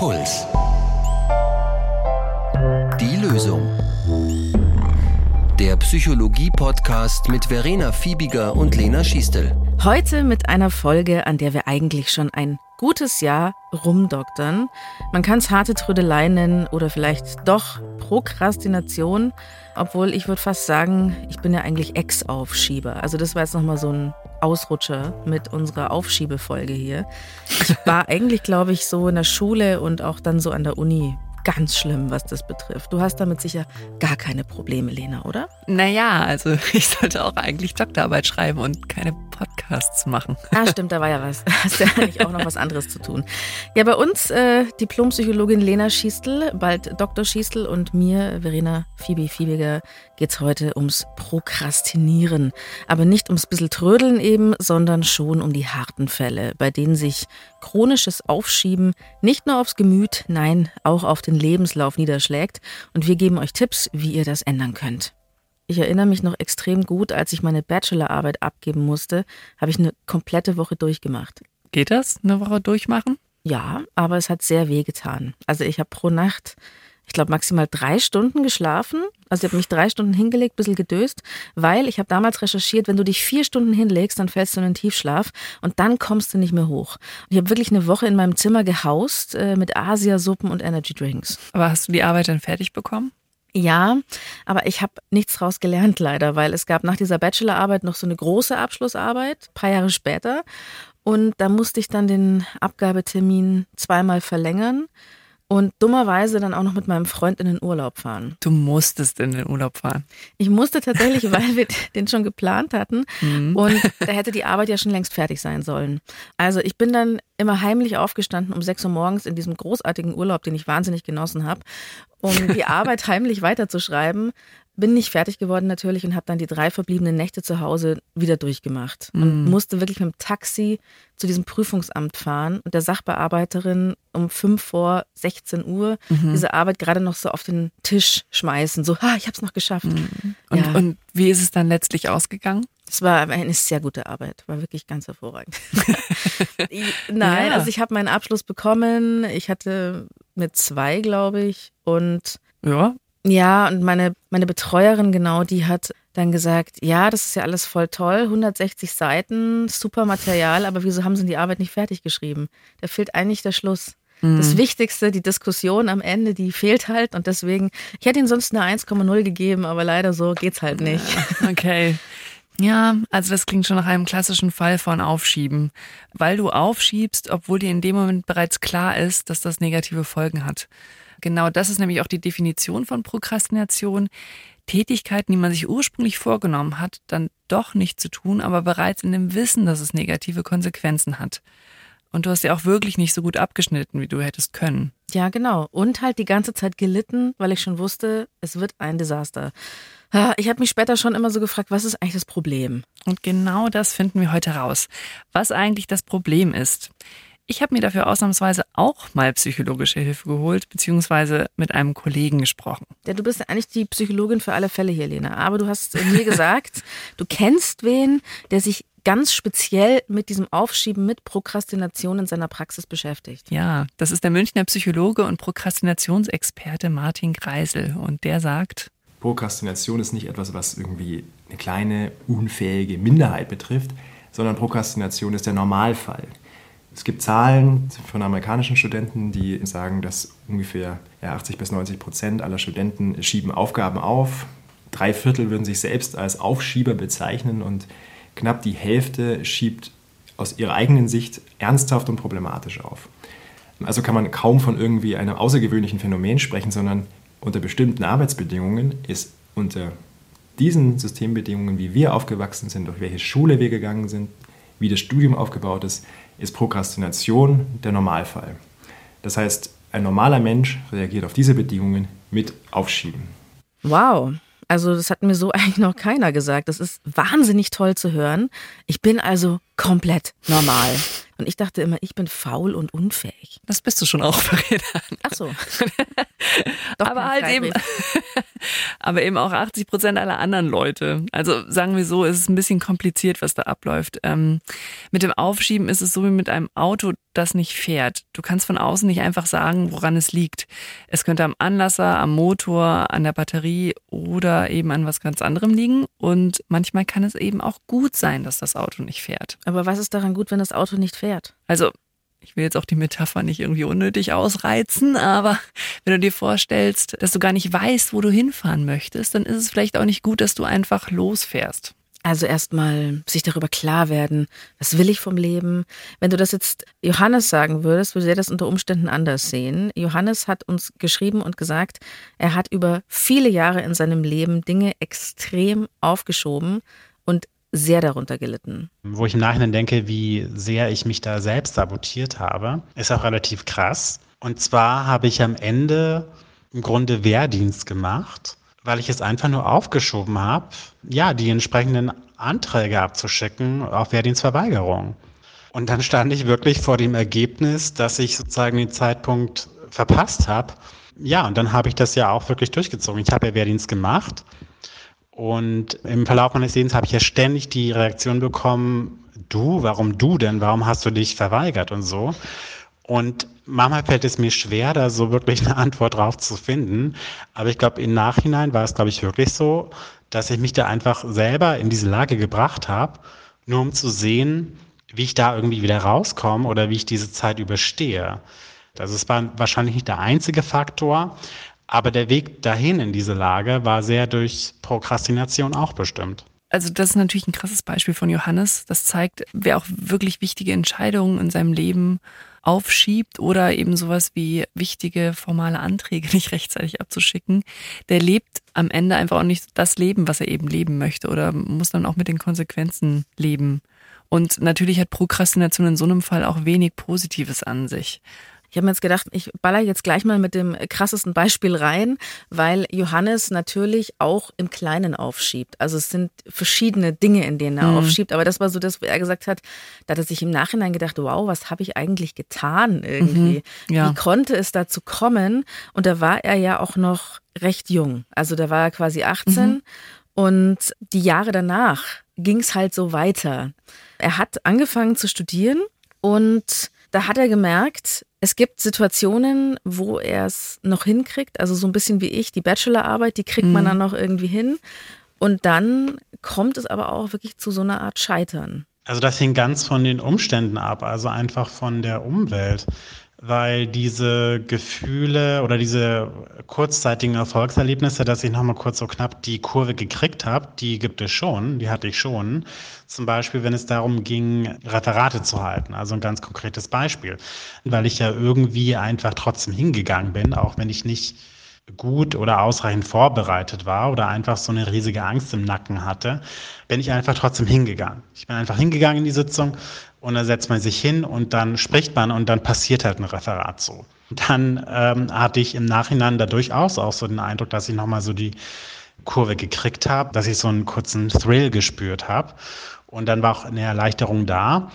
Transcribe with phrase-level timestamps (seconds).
[0.00, 0.46] Puls.
[2.98, 3.60] Die Lösung.
[5.58, 9.54] Der Psychologie-Podcast mit Verena Fiebiger und Lena Schiestel.
[9.84, 14.70] Heute mit einer Folge, an der wir eigentlich schon ein gutes Jahr rumdoktern.
[15.12, 19.34] Man kann es harte Trödelei nennen oder vielleicht doch Prokrastination,
[19.76, 23.02] obwohl ich würde fast sagen, ich bin ja eigentlich Ex-Aufschieber.
[23.02, 27.06] Also das war jetzt nochmal so ein Ausrutscher mit unserer Aufschiebefolge hier.
[27.48, 30.78] Ich war eigentlich, glaube ich, so in der Schule und auch dann so an der
[30.78, 32.92] Uni ganz schlimm, was das betrifft.
[32.92, 33.66] Du hast damit sicher
[33.98, 35.48] gar keine Probleme, Lena, oder?
[35.66, 40.36] Naja, also ich sollte auch eigentlich Doktorarbeit schreiben und keine Podcasts machen.
[40.54, 41.44] Ah, stimmt, da war ja was.
[41.44, 43.24] Da hast du ja eigentlich auch noch was anderes zu tun.
[43.74, 47.24] Ja, bei uns äh, Diplompsychologin Lena Schiestel, bald Dr.
[47.24, 49.80] Schiestel und mir, Verena Fibi Fiebiger,
[50.16, 52.52] geht es heute ums Prokrastinieren.
[52.86, 57.24] Aber nicht ums bisschen Trödeln eben, sondern schon um die harten Fälle, bei denen sich
[57.60, 58.92] chronisches Aufschieben
[59.22, 62.60] nicht nur aufs Gemüt, nein, auch auf den Lebenslauf niederschlägt.
[62.94, 65.14] Und wir geben euch Tipps, wie ihr das ändern könnt.
[65.66, 69.24] Ich erinnere mich noch extrem gut, als ich meine Bachelorarbeit abgeben musste,
[69.58, 71.42] habe ich eine komplette Woche durchgemacht.
[71.70, 73.18] Geht das, eine Woche durchmachen?
[73.44, 75.34] Ja, aber es hat sehr weh getan.
[75.46, 76.56] Also ich habe pro Nacht,
[77.10, 79.02] ich glaube, maximal drei Stunden geschlafen.
[79.28, 81.22] Also ich habe mich drei Stunden hingelegt, bisschen gedöst,
[81.56, 84.66] weil ich habe damals recherchiert, wenn du dich vier Stunden hinlegst, dann fällst du in
[84.66, 86.98] den Tiefschlaf und dann kommst du nicht mehr hoch.
[87.22, 90.94] Und ich habe wirklich eine Woche in meinem Zimmer gehaust äh, mit Asiasuppen und Energy
[90.94, 91.36] Drinks.
[91.52, 93.10] Aber hast du die Arbeit dann fertig bekommen?
[93.52, 93.98] Ja,
[94.46, 98.06] aber ich habe nichts draus gelernt leider, weil es gab nach dieser Bachelorarbeit noch so
[98.06, 100.44] eine große Abschlussarbeit, paar Jahre später.
[101.02, 104.86] Und da musste ich dann den Abgabetermin zweimal verlängern
[105.50, 108.36] und dummerweise dann auch noch mit meinem Freund in den Urlaub fahren.
[108.38, 110.04] Du musstest in den Urlaub fahren.
[110.38, 113.56] Ich musste tatsächlich, weil wir den schon geplant hatten mhm.
[113.56, 116.00] und da hätte die Arbeit ja schon längst fertig sein sollen.
[116.36, 120.44] Also ich bin dann immer heimlich aufgestanden um 6 Uhr morgens in diesem großartigen Urlaub,
[120.44, 121.62] den ich wahnsinnig genossen habe,
[122.20, 124.30] um die Arbeit heimlich weiterzuschreiben.
[124.80, 128.36] Bin nicht fertig geworden natürlich und habe dann die drei verbliebenen Nächte zu Hause wieder
[128.36, 129.50] durchgemacht und Mhm.
[129.50, 130.80] musste wirklich mit dem Taxi
[131.16, 136.32] zu diesem Prüfungsamt fahren und der Sachbearbeiterin um 5 vor 16 Uhr Mhm.
[136.32, 138.82] diese Arbeit gerade noch so auf den Tisch schmeißen.
[138.84, 139.84] So, ha, ich habe es noch geschafft.
[139.84, 140.34] Mhm.
[140.50, 140.72] Und, Ja.
[140.72, 142.64] und wie ist es dann letztlich ausgegangen?
[142.88, 145.54] Es war eine sehr gute Arbeit, war wirklich ganz hervorragend.
[147.08, 147.54] Nein, Ja.
[147.54, 149.24] also ich habe meinen Abschluss bekommen.
[149.24, 151.72] Ich hatte mit zwei, glaube ich.
[151.84, 152.94] Und Ja,
[153.24, 157.66] ja, und meine, meine Betreuerin genau, die hat dann gesagt, ja, das ist ja alles
[157.66, 162.48] voll toll, 160 Seiten, super Material, aber wieso haben sie die Arbeit nicht fertig geschrieben?
[162.80, 163.94] Da fehlt eigentlich der Schluss.
[164.22, 167.70] Das Wichtigste, die Diskussion am Ende, die fehlt halt und deswegen,
[168.00, 171.04] ich hätte ihnen sonst eine 1,0 gegeben, aber leider so geht's halt nicht.
[171.48, 171.96] okay.
[172.60, 175.70] Ja, also das klingt schon nach einem klassischen Fall von Aufschieben,
[176.12, 180.44] weil du aufschiebst, obwohl dir in dem Moment bereits klar ist, dass das negative Folgen
[180.44, 180.68] hat.
[181.20, 184.08] Genau das ist nämlich auch die Definition von Prokrastination.
[184.66, 189.10] Tätigkeiten, die man sich ursprünglich vorgenommen hat, dann doch nicht zu tun, aber bereits in
[189.10, 191.42] dem Wissen, dass es negative Konsequenzen hat.
[192.12, 194.92] Und du hast ja auch wirklich nicht so gut abgeschnitten, wie du hättest können.
[195.12, 195.68] Ja, genau.
[195.70, 199.52] Und halt die ganze Zeit gelitten, weil ich schon wusste, es wird ein Desaster.
[200.36, 202.82] Ich habe mich später schon immer so gefragt, was ist eigentlich das Problem?
[203.06, 204.88] Und genau das finden wir heute raus.
[205.32, 206.90] Was eigentlich das Problem ist.
[207.50, 212.86] Ich habe mir dafür ausnahmsweise auch mal psychologische Hilfe geholt, beziehungsweise mit einem Kollegen gesprochen.
[213.04, 215.36] Ja, du bist ja eigentlich die Psychologin für alle Fälle hier, Lena.
[215.36, 216.84] Aber du hast mir gesagt,
[217.16, 218.22] du kennst wen,
[218.52, 223.50] der sich ganz speziell mit diesem Aufschieben, mit Prokrastination in seiner Praxis beschäftigt.
[223.50, 227.96] Ja, das ist der Münchner Psychologe und Prokrastinationsexperte Martin Kreisel.
[228.00, 233.90] Und der sagt, Prokrastination ist nicht etwas, was irgendwie eine kleine, unfähige Minderheit betrifft,
[234.30, 236.28] sondern Prokrastination ist der Normalfall.
[236.94, 242.42] Es gibt Zahlen von amerikanischen Studenten, die sagen, dass ungefähr ja, 80 bis 90 Prozent
[242.42, 244.46] aller Studenten schieben Aufgaben auf.
[244.90, 247.86] Drei Viertel würden sich selbst als Aufschieber bezeichnen und
[248.34, 249.92] knapp die Hälfte schiebt
[250.36, 253.08] aus ihrer eigenen Sicht ernsthaft und problematisch auf.
[253.84, 257.06] Also kann man kaum von irgendwie einem außergewöhnlichen Phänomen sprechen, sondern
[257.40, 259.92] unter bestimmten Arbeitsbedingungen ist unter
[260.58, 264.28] diesen Systembedingungen, wie wir aufgewachsen sind, durch welche Schule wir gegangen sind,
[264.78, 266.04] wie das Studium aufgebaut ist,
[266.40, 268.56] ist Prokrastination der Normalfall.
[269.22, 273.22] Das heißt, ein normaler Mensch reagiert auf diese Bedingungen mit Aufschieben.
[273.82, 274.32] Wow.
[274.68, 276.68] Also das hat mir so eigentlich noch keiner gesagt.
[276.68, 278.50] Das ist wahnsinnig toll zu hören.
[278.86, 280.94] Ich bin also komplett normal.
[281.40, 283.60] Und ich dachte immer, ich bin faul und unfähig.
[283.64, 284.82] Das bist du schon auch, Verena.
[285.22, 285.46] Ach so.
[286.98, 287.72] Doch aber halt eben,
[289.00, 291.24] aber eben auch 80 Prozent aller anderen Leute.
[291.32, 294.18] Also sagen wir so, es ist ein bisschen kompliziert, was da abläuft.
[294.22, 294.60] Ähm,
[295.12, 298.22] mit dem Aufschieben ist es so wie mit einem Auto, das nicht fährt.
[298.34, 300.66] Du kannst von außen nicht einfach sagen, woran es liegt.
[301.06, 305.72] Es könnte am Anlasser, am Motor, an der Batterie oder eben an was ganz anderem
[305.72, 306.04] liegen.
[306.18, 309.58] Und manchmal kann es eben auch gut sein, dass das Auto nicht fährt.
[309.64, 311.29] Aber was ist daran gut, wenn das Auto nicht fährt?
[311.66, 311.90] Also
[312.40, 315.58] ich will jetzt auch die Metapher nicht irgendwie unnötig ausreizen, aber
[316.04, 319.56] wenn du dir vorstellst, dass du gar nicht weißt, wo du hinfahren möchtest, dann ist
[319.56, 321.94] es vielleicht auch nicht gut, dass du einfach losfährst.
[322.22, 324.46] Also erstmal sich darüber klar werden,
[324.78, 325.84] was will ich vom Leben?
[326.18, 329.90] Wenn du das jetzt Johannes sagen würdest, würde er das unter Umständen anders sehen.
[329.94, 331.98] Johannes hat uns geschrieben und gesagt,
[332.36, 336.82] er hat über viele Jahre in seinem Leben Dinge extrem aufgeschoben
[337.24, 338.90] und sehr darunter gelitten.
[339.02, 343.24] Wo ich im Nachhinein denke, wie sehr ich mich da selbst sabotiert habe, ist auch
[343.24, 344.20] relativ krass.
[344.40, 346.28] Und zwar habe ich am Ende
[346.72, 350.68] im Grunde Wehrdienst gemacht, weil ich es einfach nur aufgeschoben habe,
[351.08, 355.16] ja, die entsprechenden Anträge abzuschicken auf Wehrdienstverweigerung.
[355.72, 360.74] Und dann stand ich wirklich vor dem Ergebnis, dass ich sozusagen den Zeitpunkt verpasst habe.
[361.16, 363.22] Ja, und dann habe ich das ja auch wirklich durchgezogen.
[363.22, 364.44] Ich habe ja Wehrdienst gemacht
[365.40, 370.36] und im Verlauf meines Lebens habe ich ja ständig die Reaktion bekommen, du, warum du
[370.36, 370.60] denn?
[370.60, 372.34] Warum hast du dich verweigert und so?
[373.04, 377.14] Und manchmal fällt es mir schwer, da so wirklich eine Antwort drauf zu finden.
[377.54, 379.88] Aber ich glaube, im Nachhinein war es, glaube ich, wirklich so,
[380.28, 383.18] dass ich mich da einfach selber in diese Lage gebracht habe,
[383.64, 384.76] nur um zu sehen,
[385.14, 388.42] wie ich da irgendwie wieder rauskomme oder wie ich diese Zeit überstehe.
[388.94, 391.38] Das ist wahrscheinlich nicht der einzige Faktor,
[391.90, 396.44] aber der Weg dahin in diese Lage war sehr durch Prokrastination auch bestimmt.
[396.68, 398.86] Also das ist natürlich ein krasses Beispiel von Johannes.
[398.86, 402.20] Das zeigt, wer auch wirklich wichtige Entscheidungen in seinem Leben
[402.62, 407.64] aufschiebt oder eben sowas wie wichtige formale Anträge nicht rechtzeitig abzuschicken,
[408.08, 411.50] der lebt am Ende einfach auch nicht das Leben, was er eben leben möchte oder
[411.50, 413.82] muss dann auch mit den Konsequenzen leben.
[414.28, 418.22] Und natürlich hat Prokrastination in so einem Fall auch wenig Positives an sich.
[418.70, 422.18] Ich habe mir jetzt gedacht, ich baller jetzt gleich mal mit dem krassesten Beispiel rein,
[422.50, 425.80] weil Johannes natürlich auch im Kleinen aufschiebt.
[425.80, 427.98] Also es sind verschiedene Dinge, in denen er mhm.
[427.98, 428.32] aufschiebt.
[428.32, 429.60] Aber das war so das, wo er gesagt hat,
[430.06, 433.62] da hat er sich im Nachhinein gedacht, wow, was habe ich eigentlich getan irgendwie?
[433.88, 433.94] Mhm.
[433.94, 434.10] Ja.
[434.10, 435.64] Wie konnte es dazu kommen?
[435.92, 438.24] Und da war er ja auch noch recht jung.
[438.30, 439.82] Also da war er quasi 18 mhm.
[440.34, 440.78] und
[441.12, 442.04] die Jahre danach
[442.36, 443.72] ging es halt so weiter.
[444.18, 445.80] Er hat angefangen zu studieren
[446.20, 451.86] und da hat er gemerkt, es gibt Situationen, wo er es noch hinkriegt, also so
[451.86, 453.74] ein bisschen wie ich, die Bachelorarbeit, die kriegt mhm.
[453.74, 454.78] man dann noch irgendwie hin.
[455.38, 458.86] Und dann kommt es aber auch wirklich zu so einer Art Scheitern.
[459.04, 462.86] Also das hing ganz von den Umständen ab, also einfach von der Umwelt
[463.42, 466.30] weil diese Gefühle oder diese
[466.66, 471.30] kurzzeitigen Erfolgserlebnisse, dass ich nochmal kurz so knapp die Kurve gekriegt habe, die gibt es
[471.30, 472.66] schon, die hatte ich schon.
[473.06, 477.38] Zum Beispiel, wenn es darum ging, Referate zu halten, also ein ganz konkretes Beispiel,
[477.84, 481.36] weil ich ja irgendwie einfach trotzdem hingegangen bin, auch wenn ich nicht
[481.96, 486.40] gut oder ausreichend vorbereitet war oder einfach so eine riesige Angst im Nacken hatte,
[486.88, 488.22] bin ich einfach trotzdem hingegangen.
[488.34, 489.76] Ich bin einfach hingegangen in die Sitzung
[490.20, 493.24] und dann setzt man sich hin und dann spricht man und dann passiert halt ein
[493.24, 494.04] Referat so.
[494.30, 498.20] Dann ähm, hatte ich im Nachhinein da durchaus auch so den Eindruck, dass ich nochmal
[498.20, 498.52] so die
[499.24, 502.54] Kurve gekriegt habe, dass ich so einen kurzen Thrill gespürt habe.
[503.06, 504.90] Und dann war auch eine Erleichterung da.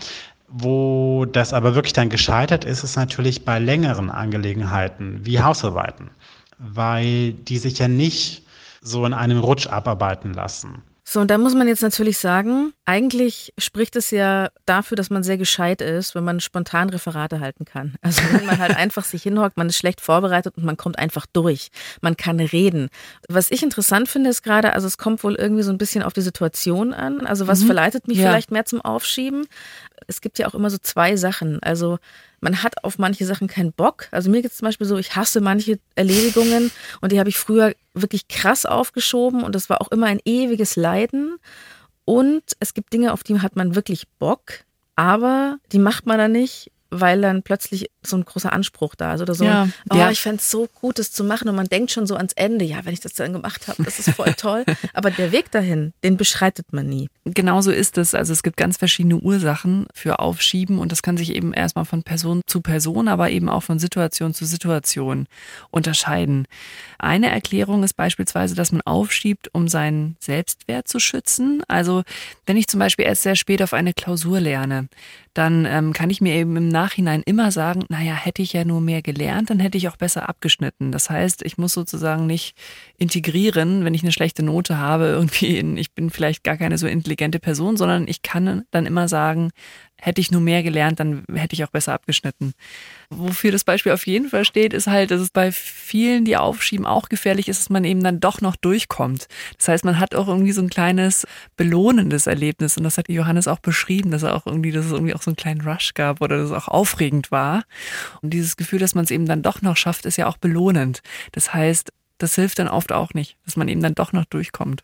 [0.47, 6.11] Wo das aber wirklich dann gescheitert ist, ist natürlich bei längeren Angelegenheiten wie Hausarbeiten
[6.57, 8.44] weil die sich ja nicht
[8.81, 10.83] so in einem Rutsch abarbeiten lassen.
[11.07, 15.21] So, und da muss man jetzt natürlich sagen, eigentlich spricht es ja dafür, dass man
[15.21, 17.94] sehr gescheit ist, wenn man spontan Referate halten kann.
[18.02, 21.28] Also wenn man halt einfach sich hinhockt, man ist schlecht vorbereitet und man kommt einfach
[21.31, 21.69] durch.
[22.02, 22.90] Man kann reden.
[23.30, 26.14] Was ich interessant finde, ist gerade, also es kommt wohl irgendwie so ein bisschen auf
[26.14, 27.28] die Situation an.
[27.28, 27.68] Also was mhm.
[27.68, 28.30] verleitet mich ja.
[28.30, 29.45] vielleicht mehr zum Aufschieben?
[30.07, 31.62] Es gibt ja auch immer so zwei Sachen.
[31.62, 32.00] Also
[32.42, 34.07] man hat auf manche Sachen keinen Bock.
[34.12, 36.71] Also mir geht es zum Beispiel so, ich hasse manche Erledigungen
[37.02, 40.76] und die habe ich früher wirklich krass aufgeschoben und das war auch immer ein ewiges
[40.76, 41.38] Leiden.
[42.06, 44.64] Und es gibt Dinge, auf die hat man wirklich Bock,
[44.95, 49.21] aber die macht man dann nicht, weil dann plötzlich so ein großer Anspruch da ist
[49.21, 49.45] oder so.
[49.45, 50.11] Ja, oh, ja.
[50.11, 52.66] ich fände es so gut, das zu machen und man denkt schon so ans Ende,
[52.66, 54.66] ja, wenn ich das dann gemacht habe, das ist voll toll.
[54.94, 57.09] Aber der Weg dahin, den beschreitet man nie.
[57.25, 58.14] Genau so ist es.
[58.16, 62.04] Also es gibt ganz verschiedene Ursachen für Aufschieben und das kann sich eben erstmal von
[62.04, 65.28] Person zu Person, aber eben auch von Situation zu Situation
[65.71, 66.47] unterscheiden.
[66.99, 71.64] Eine Erklärung ist beispielsweise, dass man aufschiebt, um seinen Selbstwert zu schützen.
[71.68, 72.04] Also
[72.45, 74.87] wenn ich zum Beispiel erst sehr spät auf eine Klausur lerne,
[75.33, 76.84] dann ähm, kann ich mir eben im Nachhinein
[77.25, 80.92] immer sagen, naja, hätte ich ja nur mehr gelernt, dann hätte ich auch besser abgeschnitten.
[80.92, 82.56] Das heißt, ich muss sozusagen nicht
[82.97, 86.87] integrieren, wenn ich eine schlechte Note habe, irgendwie in, ich bin vielleicht gar keine so
[86.87, 89.51] intelligente Person, sondern ich kann dann immer sagen,
[89.99, 92.54] hätte ich nur mehr gelernt, dann hätte ich auch besser abgeschnitten.
[93.09, 96.85] Wofür das Beispiel auf jeden Fall steht, ist halt, dass es bei vielen, die aufschieben,
[96.85, 99.28] auch gefährlich ist, dass man eben dann doch noch durchkommt.
[99.57, 101.25] Das heißt, man hat auch irgendwie so ein kleines
[101.57, 105.14] belohnendes Erlebnis und das hat Johannes auch beschrieben, dass er auch irgendwie, dass es irgendwie
[105.14, 107.64] auch so einen kleinen Rush gab oder dass es auch aufregend war.
[108.21, 111.02] Und dieses Gefühl, dass man es eben dann doch noch schafft, ist ja auch belohnend.
[111.31, 114.83] Das heißt, das hilft dann oft auch nicht, dass man eben dann doch noch durchkommt.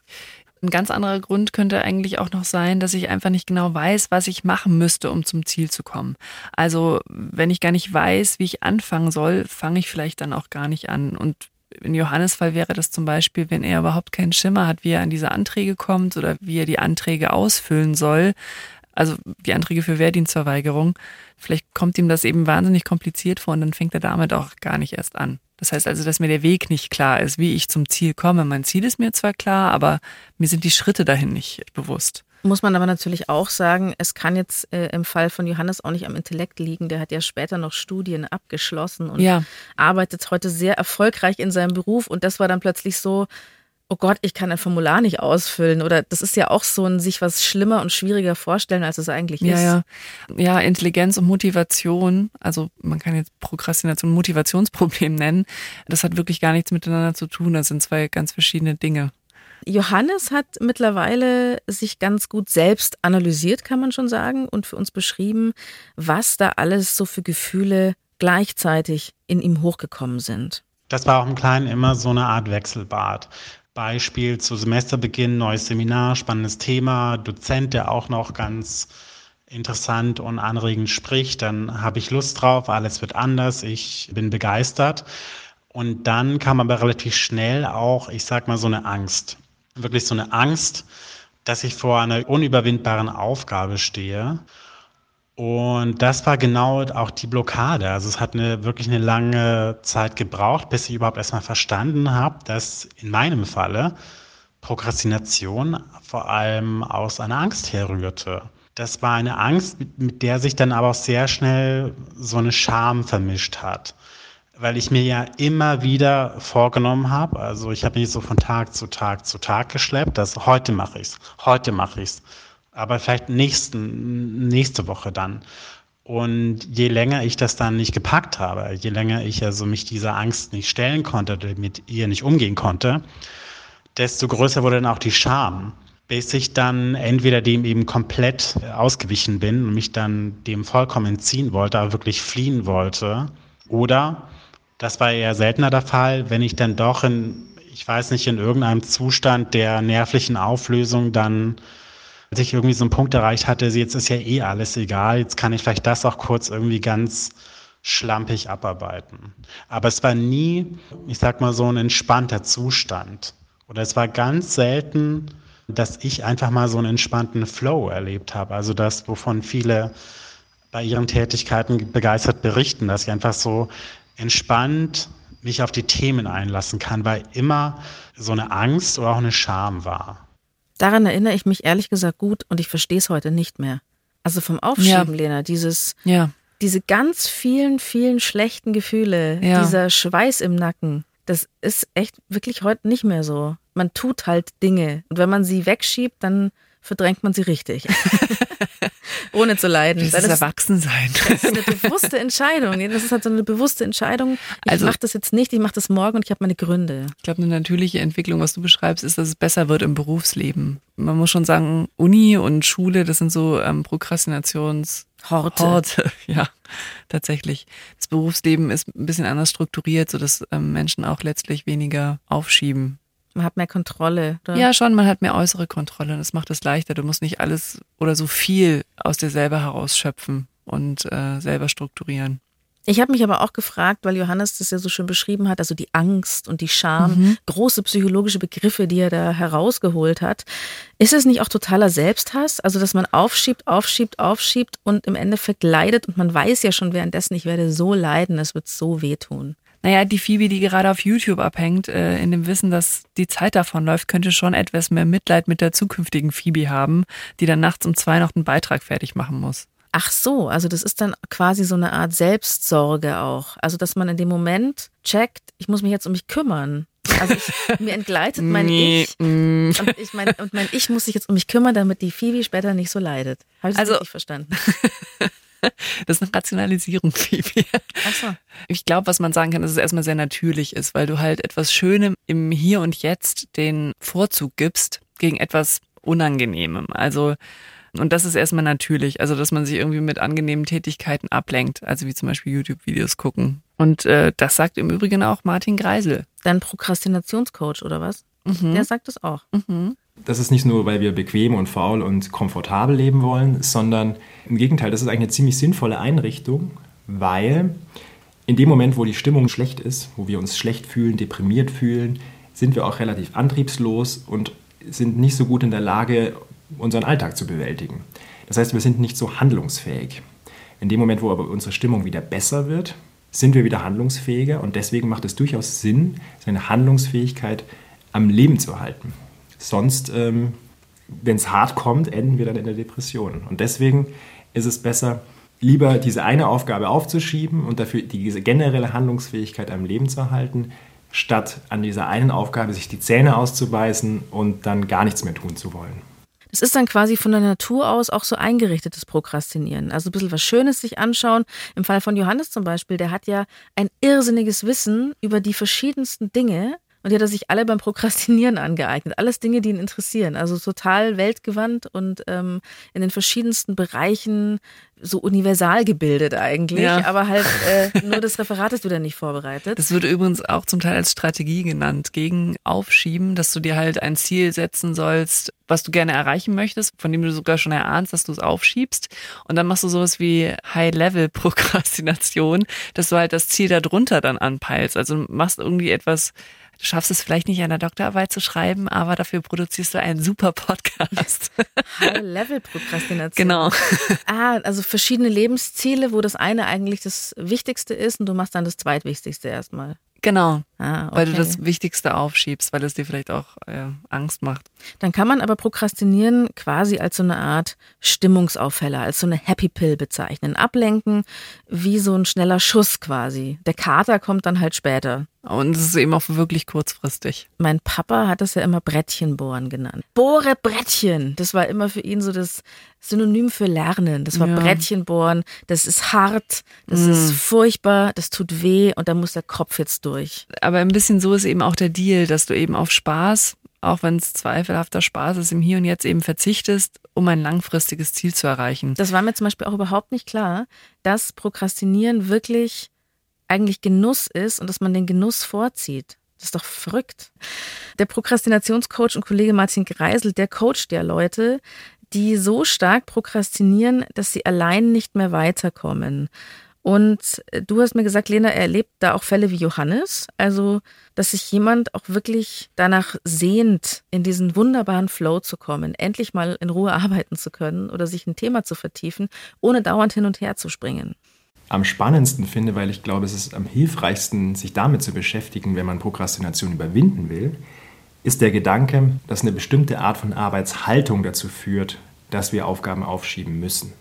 [0.64, 4.12] Ein ganz anderer Grund könnte eigentlich auch noch sein, dass ich einfach nicht genau weiß,
[4.12, 6.16] was ich machen müsste, um zum Ziel zu kommen.
[6.56, 10.52] Also wenn ich gar nicht weiß, wie ich anfangen soll, fange ich vielleicht dann auch
[10.52, 11.18] gar nicht an.
[11.18, 11.50] Und
[11.82, 15.02] in Johannes Fall wäre das zum Beispiel, wenn er überhaupt keinen Schimmer hat, wie er
[15.02, 18.34] an diese Anträge kommt oder wie er die Anträge ausfüllen soll.
[18.94, 20.94] Also die Anträge für Wehrdienstverweigerung.
[21.38, 24.78] Vielleicht kommt ihm das eben wahnsinnig kompliziert vor und dann fängt er damit auch gar
[24.78, 25.40] nicht erst an.
[25.62, 28.44] Das heißt also, dass mir der Weg nicht klar ist, wie ich zum Ziel komme.
[28.46, 30.00] Mein Ziel ist mir zwar klar, aber
[30.40, 32.24] mir sind die Schritte dahin nicht bewusst.
[32.44, 35.92] Muss man aber natürlich auch sagen, es kann jetzt äh, im Fall von Johannes auch
[35.92, 36.90] nicht am Intellekt liegen.
[36.90, 39.44] Der hat ja später noch Studien abgeschlossen und Ja.
[39.76, 42.08] arbeitet heute sehr erfolgreich in seinem Beruf.
[42.08, 43.28] Und das war dann plötzlich so,
[43.92, 45.82] oh Gott, ich kann ein Formular nicht ausfüllen.
[45.82, 49.10] Oder das ist ja auch so ein sich was schlimmer und schwieriger vorstellen, als es
[49.10, 49.62] eigentlich Ja, ist.
[49.64, 49.84] ja.
[50.38, 55.46] Ja, Intelligenz und Motivation, also man kann jetzt Prokrastination Motivationsproblem nennen,
[55.88, 57.54] das hat wirklich gar nichts miteinander zu tun.
[57.54, 59.12] Das sind zwei ganz verschiedene Dinge.
[59.68, 64.90] Johannes hat mittlerweile sich ganz gut selbst analysiert, kann man schon sagen, und für uns
[64.90, 65.52] beschrieben,
[65.98, 70.64] was da alles so für Gefühle gleichzeitig in ihm hochgekommen sind.
[70.88, 73.30] Das war auch im Kleinen immer so eine Art Wechselbad.
[73.74, 78.90] Beispiel zu Semesterbeginn, neues Seminar, spannendes Thema, Dozent, der auch noch ganz
[79.46, 85.06] interessant und anregend spricht, dann habe ich Lust drauf, alles wird anders, ich bin begeistert.
[85.70, 89.38] Und dann kam aber relativ schnell auch, ich sag mal, so eine Angst.
[89.76, 90.86] Wirklich so eine Angst,
[91.46, 94.40] dass ich vor einer unüberwindbaren Aufgabe stehe.
[95.42, 97.90] Und das war genau auch die Blockade.
[97.90, 102.38] Also es hat eine, wirklich eine lange Zeit gebraucht, bis ich überhaupt erstmal verstanden habe,
[102.46, 103.96] dass in meinem Falle
[104.62, 108.44] Prokrastination vor allem aus einer Angst herrührte.
[108.76, 113.04] Das war eine Angst, mit, der sich dann aber auch sehr schnell so eine Scham
[113.04, 113.96] vermischt hat.
[114.60, 118.76] Weil ich mir ja immer wieder vorgenommen habe, also ich habe mich so von Tag
[118.76, 122.22] zu Tag zu Tag geschleppt, dass heute mache ich's, heute mache ich's
[122.72, 125.42] aber vielleicht nächsten, nächste Woche dann.
[126.04, 130.16] Und je länger ich das dann nicht gepackt habe, je länger ich also mich dieser
[130.16, 133.04] Angst nicht stellen konnte mit ihr nicht umgehen konnte,
[133.98, 135.74] desto größer wurde dann auch die Scham,
[136.08, 141.54] bis ich dann entweder dem eben komplett ausgewichen bin und mich dann dem vollkommen entziehen
[141.54, 143.28] wollte, aber wirklich fliehen wollte.
[143.70, 144.28] Oder,
[144.78, 148.38] das war eher seltener der Fall, wenn ich dann doch in, ich weiß nicht, in
[148.38, 151.58] irgendeinem Zustand der nervlichen Auflösung dann
[152.32, 155.36] als ich irgendwie so einen Punkt erreicht hatte, jetzt ist ja eh alles egal, jetzt
[155.36, 157.32] kann ich vielleicht das auch kurz irgendwie ganz
[157.82, 159.34] schlampig abarbeiten.
[159.68, 163.34] Aber es war nie, ich sag mal, so ein entspannter Zustand.
[163.68, 165.26] Oder es war ganz selten,
[165.68, 168.56] dass ich einfach mal so einen entspannten Flow erlebt habe.
[168.56, 169.92] Also das, wovon viele
[170.72, 173.68] bei ihren Tätigkeiten begeistert berichten, dass ich einfach so
[174.16, 175.10] entspannt
[175.42, 177.80] mich auf die Themen einlassen kann, weil immer
[178.16, 180.30] so eine Angst oder auch eine Scham war.
[180.82, 183.82] Daran erinnere ich mich ehrlich gesagt gut und ich verstehe es heute nicht mehr.
[184.24, 185.04] Also vom Aufschieben, Ja.
[185.04, 186.32] Lena, dieses, Ja.
[186.60, 189.62] diese ganz vielen, vielen schlechten Gefühle, Ja.
[189.62, 193.56] dieser Schweiß im Nacken, das ist echt wirklich heute nicht mehr so.
[193.76, 197.88] Man tut halt Dinge und wenn man sie wegschiebt, dann verdrängt man sie richtig.
[199.34, 200.04] Ohne zu leiden.
[200.04, 201.12] Das Weil ist das, Erwachsensein.
[201.30, 202.78] das ist eine bewusste Entscheidung.
[202.90, 204.38] Das ist halt so eine bewusste Entscheidung.
[204.66, 207.08] Ich Also- mache das jetzt nicht, ich mache das morgen und ich habe meine Gründe.
[207.18, 210.80] Ich glaube, eine natürliche Entwicklung, was du beschreibst, ist, dass es besser wird im Berufsleben.
[210.98, 215.64] Man muss schon sagen, Uni und Schule, das sind so ähm, Prokrastinations Horte.
[215.64, 216.50] Horte, ja,
[217.10, 217.68] tatsächlich.
[217.98, 222.98] Das Berufsleben ist ein bisschen anders strukturiert, sodass ähm, Menschen auch letztlich weniger aufschieben.
[223.34, 224.40] Man hat mehr Kontrolle.
[224.44, 224.56] Oder?
[224.56, 226.94] Ja, schon, man hat mehr äußere Kontrolle und das macht es leichter.
[226.94, 232.42] Du musst nicht alles oder so viel aus dir selber herausschöpfen und äh, selber strukturieren.
[232.86, 235.76] Ich habe mich aber auch gefragt, weil Johannes das ja so schön beschrieben hat, also
[235.76, 237.38] die Angst und die Scham, mhm.
[237.46, 240.46] große psychologische Begriffe, die er da herausgeholt hat.
[240.98, 242.60] Ist es nicht auch totaler Selbsthass?
[242.60, 246.94] Also, dass man aufschiebt, aufschiebt, aufschiebt und im Endeffekt leidet und man weiß ja schon
[246.94, 249.56] währenddessen, ich werde so leiden, es wird so wehtun.
[249.84, 253.56] Naja, die Phoebe, die gerade auf YouTube abhängt, äh, in dem Wissen, dass die Zeit
[253.56, 257.04] davon läuft, könnte schon etwas mehr Mitleid mit der zukünftigen Phoebe haben,
[257.40, 259.68] die dann nachts um zwei noch einen Beitrag fertig machen muss.
[259.92, 263.58] Ach so, also das ist dann quasi so eine Art Selbstsorge auch.
[263.62, 266.88] Also, dass man in dem Moment checkt, ich muss mich jetzt um mich kümmern.
[267.20, 269.04] Also ich, mir entgleitet mein nee.
[269.04, 269.72] Ich mm.
[269.80, 272.44] und, ich mein, und mein Ich muss sich jetzt um mich kümmern, damit die Phoebe
[272.44, 273.42] später nicht so leidet.
[273.62, 274.56] Habe ich das also, richtig verstanden?
[276.06, 277.66] Das ist eine Rationalisierung, Phoebe.
[278.08, 278.28] Ach so.
[278.68, 281.44] Ich glaube, was man sagen kann, dass es erstmal sehr natürlich ist, weil du halt
[281.44, 286.88] etwas Schönem im Hier und Jetzt den Vorzug gibst gegen etwas Unangenehmem.
[286.92, 287.36] Also
[287.98, 292.06] und das ist erstmal natürlich, also dass man sich irgendwie mit angenehmen Tätigkeiten ablenkt, also
[292.06, 293.64] wie zum Beispiel YouTube-Videos gucken.
[293.78, 296.26] Und äh, das sagt im Übrigen auch Martin Greisel.
[296.44, 298.24] Dein Prokrastinationscoach oder was?
[298.46, 298.74] Mhm.
[298.74, 299.46] Der sagt das auch.
[299.68, 299.98] Mhm.
[300.26, 304.58] Das ist nicht nur, weil wir bequem und faul und komfortabel leben wollen, sondern im
[304.58, 306.72] Gegenteil, das ist eigentlich eine ziemlich sinnvolle Einrichtung,
[307.08, 307.76] weil
[308.46, 312.20] in dem Moment, wo die Stimmung schlecht ist, wo wir uns schlecht fühlen, deprimiert fühlen,
[312.54, 314.52] sind wir auch relativ antriebslos und
[314.90, 316.36] sind nicht so gut in der Lage,
[316.78, 318.02] unseren Alltag zu bewältigen.
[318.48, 320.22] Das heißt, wir sind nicht so handlungsfähig.
[320.80, 322.96] In dem Moment, wo aber unsere Stimmung wieder besser wird,
[323.32, 327.64] sind wir wieder handlungsfähiger und deswegen macht es durchaus Sinn, seine Handlungsfähigkeit
[328.12, 329.14] am Leben zu halten.
[329.62, 330.54] Sonst, ähm,
[331.08, 333.44] wenn es hart kommt, enden wir dann in der Depression.
[333.50, 334.08] Und deswegen
[334.54, 335.22] ist es besser,
[335.60, 340.72] lieber diese eine Aufgabe aufzuschieben und dafür diese generelle Handlungsfähigkeit am Leben zu halten,
[341.12, 345.56] statt an dieser einen Aufgabe sich die Zähne auszubeißen und dann gar nichts mehr tun
[345.56, 346.02] zu wollen.
[346.54, 349.92] Es ist dann quasi von der Natur aus auch so eingerichtetes Prokrastinieren.
[349.92, 351.46] Also ein bisschen was Schönes sich anschauen.
[351.76, 356.32] Im Fall von Johannes zum Beispiel, der hat ja ein irrsinniges Wissen über die verschiedensten
[356.34, 356.76] Dinge.
[357.04, 359.18] Und die hat er sich alle beim Prokrastinieren angeeignet.
[359.18, 360.36] Alles Dinge, die ihn interessieren.
[360.36, 362.62] Also total weltgewandt und ähm,
[362.94, 364.60] in den verschiedensten Bereichen
[365.02, 367.06] so universal gebildet eigentlich, ja.
[367.06, 369.80] aber halt äh, nur das Referat ist wieder nicht vorbereitet.
[369.80, 374.02] Das wird übrigens auch zum Teil als Strategie genannt, gegen Aufschieben, dass du dir halt
[374.02, 378.14] ein Ziel setzen sollst, was du gerne erreichen möchtest, von dem du sogar schon erahnst,
[378.14, 379.10] dass du es aufschiebst.
[379.48, 384.98] Und dann machst du sowas wie High-Level-Prokrastination, dass du halt das Ziel darunter dann anpeilst.
[384.98, 386.34] Also machst irgendwie etwas
[386.82, 390.52] Du schaffst es vielleicht nicht, eine Doktorarbeit zu schreiben, aber dafür produzierst du einen super
[390.52, 391.52] Podcast.
[392.00, 393.48] High-Level-Prokrastination.
[393.48, 393.70] Genau.
[394.26, 398.66] Ah, also verschiedene Lebensziele, wo das eine eigentlich das Wichtigste ist und du machst dann
[398.66, 399.98] das zweitwichtigste erstmal.
[400.24, 400.64] Genau.
[400.82, 401.16] Ah, okay.
[401.16, 404.72] Weil du das Wichtigste aufschiebst, weil es dir vielleicht auch äh, Angst macht.
[404.98, 409.70] Dann kann man aber Prokrastinieren quasi als so eine Art Stimmungsaufheller, als so eine Happy
[409.70, 410.56] Pill bezeichnen.
[410.56, 411.24] Ablenken
[411.70, 413.60] wie so ein schneller Schuss quasi.
[413.68, 415.28] Der Kater kommt dann halt später.
[415.44, 417.50] Und es ist eben auch wirklich kurzfristig.
[417.58, 420.04] Mein Papa hat das ja immer Brettchenbohren genannt.
[420.14, 421.36] Bohre Brettchen.
[421.36, 422.62] Das war immer für ihn so das
[423.00, 424.24] Synonym für Lernen.
[424.24, 424.60] Das war ja.
[424.60, 425.44] Brettchenbohren.
[425.66, 426.62] Das ist hart.
[426.86, 427.12] Das mm.
[427.12, 428.12] ist furchtbar.
[428.14, 428.94] Das tut weh.
[428.96, 430.46] Und da muss der Kopf jetzt durch.
[430.62, 434.04] Aber ein bisschen so ist eben auch der Deal, dass du eben auf Spaß, auch
[434.04, 438.34] wenn es zweifelhafter Spaß ist, im Hier und Jetzt eben verzichtest, um ein langfristiges Ziel
[438.34, 438.94] zu erreichen.
[438.96, 440.68] Das war mir zum Beispiel auch überhaupt nicht klar,
[441.04, 442.92] dass Prokrastinieren wirklich
[443.48, 446.18] eigentlich Genuss ist und dass man den Genuss vorzieht.
[446.38, 447.32] Das ist doch verrückt.
[448.00, 451.60] Der Prokrastinationscoach und Kollege Martin Greisel, der coacht ja Leute,
[452.14, 456.30] die so stark prokrastinieren, dass sie allein nicht mehr weiterkommen.
[456.84, 460.28] Und du hast mir gesagt, Lena, er erlebt da auch Fälle wie Johannes.
[460.38, 460.82] Also,
[461.14, 466.58] dass sich jemand auch wirklich danach sehnt, in diesen wunderbaren Flow zu kommen, endlich mal
[466.60, 470.42] in Ruhe arbeiten zu können oder sich ein Thema zu vertiefen, ohne dauernd hin und
[470.42, 471.16] her zu springen
[471.72, 475.86] am spannendsten finde, weil ich glaube, es ist am hilfreichsten, sich damit zu beschäftigen, wenn
[475.86, 477.56] man Prokrastination überwinden will,
[478.24, 481.98] ist der Gedanke, dass eine bestimmte Art von Arbeitshaltung dazu führt,
[482.30, 483.94] dass wir Aufgaben aufschieben müssen.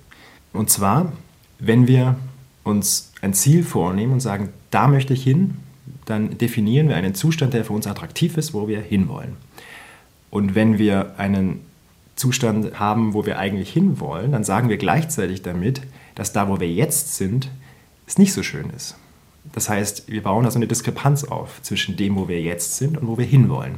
[0.53, 1.13] Und zwar,
[1.61, 2.17] wenn wir
[2.71, 5.57] uns ein Ziel vornehmen und sagen, da möchte ich hin,
[6.07, 9.37] dann definieren wir einen Zustand, der für uns attraktiv ist, wo wir hinwollen.
[10.31, 11.61] Und wenn wir einen
[12.17, 15.83] Zustand haben, wo wir eigentlich hinwollen, dann sagen wir gleichzeitig damit,
[16.15, 17.49] dass da, wo wir jetzt sind,
[18.07, 18.97] es nicht so schön ist.
[19.53, 22.99] Das heißt, wir bauen da so eine Diskrepanz auf zwischen dem, wo wir jetzt sind
[22.99, 23.77] und wo wir hinwollen.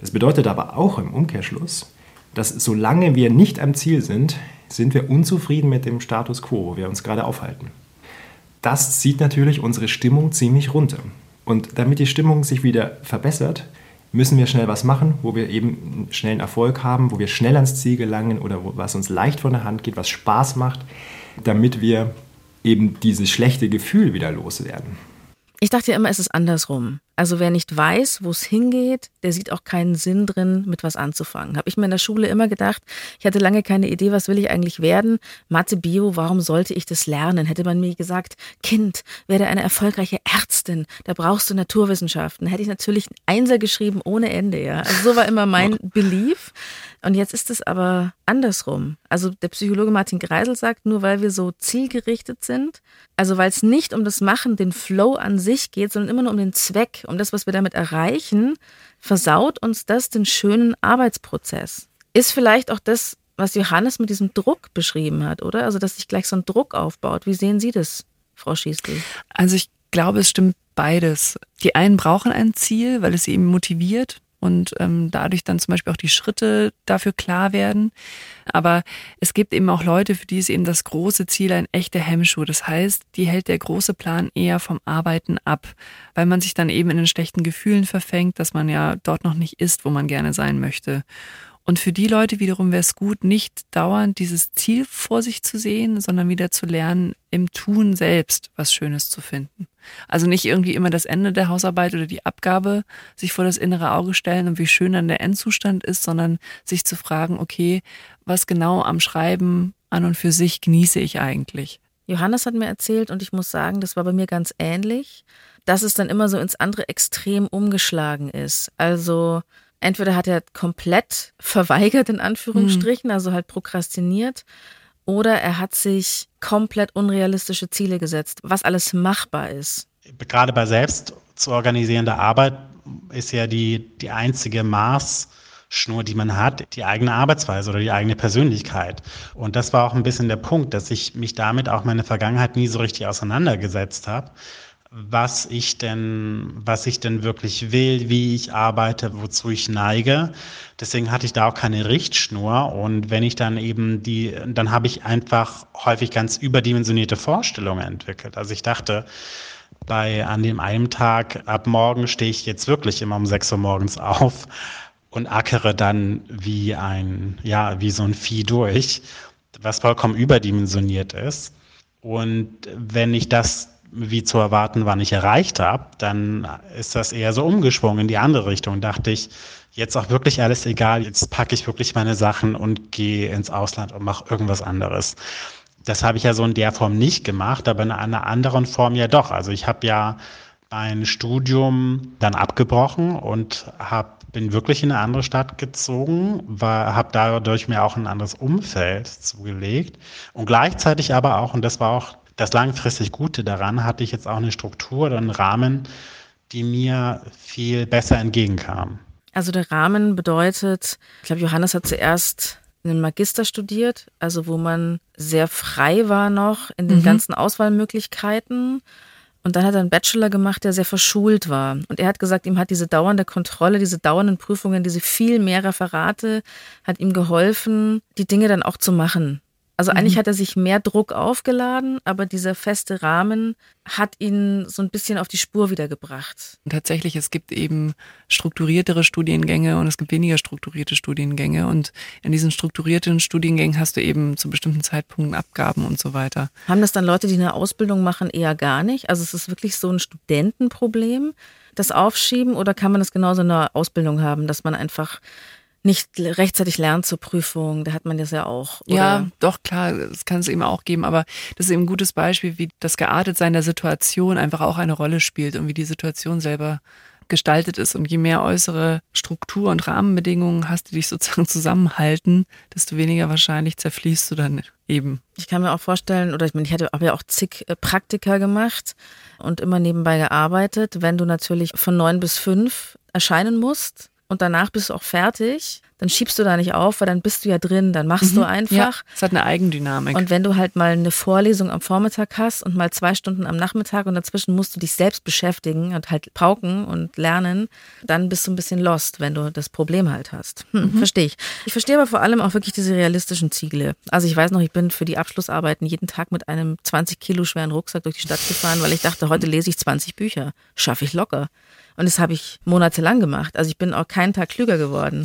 [0.00, 1.92] Das bedeutet aber auch im Umkehrschluss,
[2.34, 4.36] dass solange wir nicht am Ziel sind,
[4.68, 7.70] sind wir unzufrieden mit dem Status quo, wo wir uns gerade aufhalten.
[8.66, 10.98] Das zieht natürlich unsere Stimmung ziemlich runter.
[11.44, 13.64] Und damit die Stimmung sich wieder verbessert,
[14.10, 17.80] müssen wir schnell was machen, wo wir eben einen Erfolg haben, wo wir schnell ans
[17.80, 20.80] Ziel gelangen oder wo, was uns leicht von der Hand geht, was Spaß macht,
[21.44, 22.12] damit wir
[22.64, 24.96] eben dieses schlechte Gefühl wieder loswerden.
[25.60, 26.98] Ich dachte ja immer, es ist andersrum.
[27.16, 30.96] Also wer nicht weiß, wo es hingeht, der sieht auch keinen Sinn drin, mit was
[30.96, 31.56] anzufangen.
[31.56, 32.82] Habe ich mir in der Schule immer gedacht,
[33.18, 35.18] ich hatte lange keine Idee, was will ich eigentlich werden.
[35.48, 37.46] Mathe, Bio, warum sollte ich das lernen?
[37.46, 42.46] Hätte man mir gesagt, Kind, werde eine erfolgreiche Ärztin, da brauchst du Naturwissenschaften.
[42.46, 44.80] Hätte ich natürlich Einser geschrieben ohne Ende, ja.
[44.80, 46.52] Also so war immer mein Belief.
[47.06, 48.96] Und jetzt ist es aber andersrum.
[49.08, 52.82] Also der Psychologe Martin Greisel sagt, nur weil wir so zielgerichtet sind,
[53.14, 56.32] also weil es nicht um das Machen, den Flow an sich geht, sondern immer nur
[56.32, 58.56] um den Zweck, um das, was wir damit erreichen,
[58.98, 61.86] versaut uns das den schönen Arbeitsprozess.
[62.12, 65.62] Ist vielleicht auch das, was Johannes mit diesem Druck beschrieben hat, oder?
[65.62, 67.24] Also, dass sich gleich so ein Druck aufbaut.
[67.24, 69.00] Wie sehen Sie das, Frau Schießl?
[69.28, 71.38] Also ich glaube, es stimmt beides.
[71.62, 75.72] Die einen brauchen ein Ziel, weil es sie eben motiviert und ähm, dadurch dann zum
[75.72, 77.92] Beispiel auch die Schritte dafür klar werden.
[78.52, 78.82] Aber
[79.20, 82.44] es gibt eben auch Leute, für die ist eben das große Ziel ein echter Hemmschuh.
[82.44, 85.66] Das heißt, die hält der große Plan eher vom Arbeiten ab,
[86.14, 89.34] weil man sich dann eben in den schlechten Gefühlen verfängt, dass man ja dort noch
[89.34, 91.02] nicht ist, wo man gerne sein möchte.
[91.66, 95.58] Und für die Leute wiederum wäre es gut, nicht dauernd dieses Ziel vor sich zu
[95.58, 99.66] sehen, sondern wieder zu lernen, im Tun selbst was Schönes zu finden.
[100.06, 102.84] Also nicht irgendwie immer das Ende der Hausarbeit oder die Abgabe
[103.16, 106.84] sich vor das innere Auge stellen und wie schön dann der Endzustand ist, sondern sich
[106.84, 107.82] zu fragen, okay,
[108.24, 111.80] was genau am Schreiben an und für sich genieße ich eigentlich?
[112.06, 115.24] Johannes hat mir erzählt und ich muss sagen, das war bei mir ganz ähnlich,
[115.64, 118.70] dass es dann immer so ins andere Extrem umgeschlagen ist.
[118.76, 119.42] Also
[119.86, 123.14] entweder hat er komplett verweigert, in Anführungsstrichen, mhm.
[123.14, 124.44] also halt prokrastiniert,
[125.04, 129.86] oder er hat sich komplett unrealistische Ziele gesetzt, was alles machbar ist.
[130.28, 132.58] Gerade bei selbst zu organisierender Arbeit
[133.10, 138.16] ist ja die, die einzige Maßschnur, die man hat, die eigene Arbeitsweise oder die eigene
[138.16, 139.02] Persönlichkeit.
[139.34, 142.56] Und das war auch ein bisschen der Punkt, dass ich mich damit auch meine Vergangenheit
[142.56, 144.32] nie so richtig auseinandergesetzt habe
[144.90, 150.32] was ich denn, was ich denn wirklich will, wie ich arbeite, wozu ich neige.
[150.80, 152.72] Deswegen hatte ich da auch keine Richtschnur.
[152.72, 158.36] Und wenn ich dann eben die, dann habe ich einfach häufig ganz überdimensionierte Vorstellungen entwickelt.
[158.36, 159.04] Also ich dachte,
[159.86, 163.58] bei an dem einen Tag ab morgen stehe ich jetzt wirklich immer um sechs Uhr
[163.58, 164.46] morgens auf
[165.10, 169.02] und ackere dann wie ein, ja, wie so ein Vieh durch,
[169.60, 171.54] was vollkommen überdimensioniert ist.
[172.02, 176.46] Und wenn ich das wie zu erwarten war, nicht erreicht habe, dann
[176.78, 178.80] ist das eher so umgeschwungen in die andere Richtung.
[178.80, 179.30] Dachte ich,
[179.72, 183.92] jetzt auch wirklich alles egal, jetzt packe ich wirklich meine Sachen und gehe ins Ausland
[183.92, 185.16] und mache irgendwas anderes.
[185.84, 188.94] Das habe ich ja so in der Form nicht gemacht, aber in einer anderen Form
[188.94, 189.30] ja doch.
[189.30, 190.16] Also ich habe ja
[190.70, 197.68] mein Studium dann abgebrochen und hab, bin wirklich in eine andere Stadt gezogen, habe dadurch
[197.68, 199.98] mir auch ein anderes Umfeld zugelegt
[200.32, 204.28] und gleichzeitig aber auch, und das war auch das langfristig Gute daran hatte ich jetzt
[204.28, 205.84] auch eine Struktur oder einen Rahmen,
[206.52, 208.98] die mir viel besser entgegenkam.
[209.32, 215.00] Also der Rahmen bedeutet, ich glaube, Johannes hat zuerst einen Magister studiert, also wo man
[215.16, 217.04] sehr frei war noch in den mhm.
[217.04, 218.80] ganzen Auswahlmöglichkeiten.
[219.42, 221.78] Und dann hat er einen Bachelor gemacht, der sehr verschult war.
[221.88, 225.62] Und er hat gesagt, ihm hat diese dauernde Kontrolle, diese dauernden Prüfungen, diese viel mehr
[225.62, 226.42] Referate,
[226.82, 229.40] hat ihm geholfen, die Dinge dann auch zu machen.
[229.76, 229.98] Also mhm.
[229.98, 234.90] eigentlich hat er sich mehr Druck aufgeladen, aber dieser feste Rahmen hat ihn so ein
[234.90, 236.58] bisschen auf die Spur wiedergebracht.
[236.68, 237.92] Tatsächlich, es gibt eben
[238.28, 241.66] strukturiertere Studiengänge und es gibt weniger strukturierte Studiengänge.
[241.66, 246.50] Und in diesen strukturierten Studiengängen hast du eben zu bestimmten Zeitpunkten Abgaben und so weiter.
[246.66, 249.10] Haben das dann Leute, die eine Ausbildung machen, eher gar nicht?
[249.10, 251.34] Also es ist wirklich so ein Studentenproblem,
[251.74, 255.20] das Aufschieben, oder kann man das genauso in der Ausbildung haben, dass man einfach
[255.86, 257.84] nicht rechtzeitig lernt zur Prüfung.
[257.84, 258.82] Da hat man das ja auch.
[258.82, 258.96] Oder?
[258.96, 261.04] Ja, doch, klar, das kann es eben auch geben.
[261.04, 261.24] Aber
[261.56, 265.20] das ist eben ein gutes Beispiel, wie das Geartetsein der Situation einfach auch eine Rolle
[265.20, 266.80] spielt und wie die Situation selber
[267.28, 267.94] gestaltet ist.
[267.94, 273.76] Und je mehr äußere Struktur und Rahmenbedingungen hast, die dich sozusagen zusammenhalten, desto weniger wahrscheinlich
[273.76, 275.20] zerfließt du dann eben.
[275.36, 278.38] Ich kann mir auch vorstellen, oder ich meine, ich aber ja auch zig äh, Praktika
[278.38, 278.94] gemacht
[279.38, 281.00] und immer nebenbei gearbeitet.
[281.00, 285.82] Wenn du natürlich von neun bis fünf erscheinen musst, und danach bist du auch fertig,
[285.98, 288.36] dann schiebst du da nicht auf, weil dann bist du ja drin, dann machst mhm,
[288.36, 288.76] du einfach.
[288.76, 290.16] Ja, es hat eine Eigendynamik.
[290.16, 293.56] Und wenn du halt mal eine Vorlesung am Vormittag hast und mal zwei Stunden am
[293.56, 297.68] Nachmittag und dazwischen musst du dich selbst beschäftigen und halt pauken und lernen,
[298.04, 300.66] dann bist du ein bisschen lost, wenn du das Problem halt hast.
[300.72, 300.98] Hm, mhm.
[300.98, 301.36] Verstehe ich.
[301.64, 303.94] Ich verstehe aber vor allem auch wirklich diese realistischen Ziele.
[304.10, 307.44] Also ich weiß noch, ich bin für die Abschlussarbeiten jeden Tag mit einem 20 Kilo
[307.44, 310.52] schweren Rucksack durch die Stadt gefahren, weil ich dachte, heute lese ich 20 Bücher.
[310.74, 311.48] Schaffe ich locker.
[311.96, 313.56] Und das habe ich monatelang gemacht.
[313.56, 315.24] Also ich bin auch keinen Tag klüger geworden.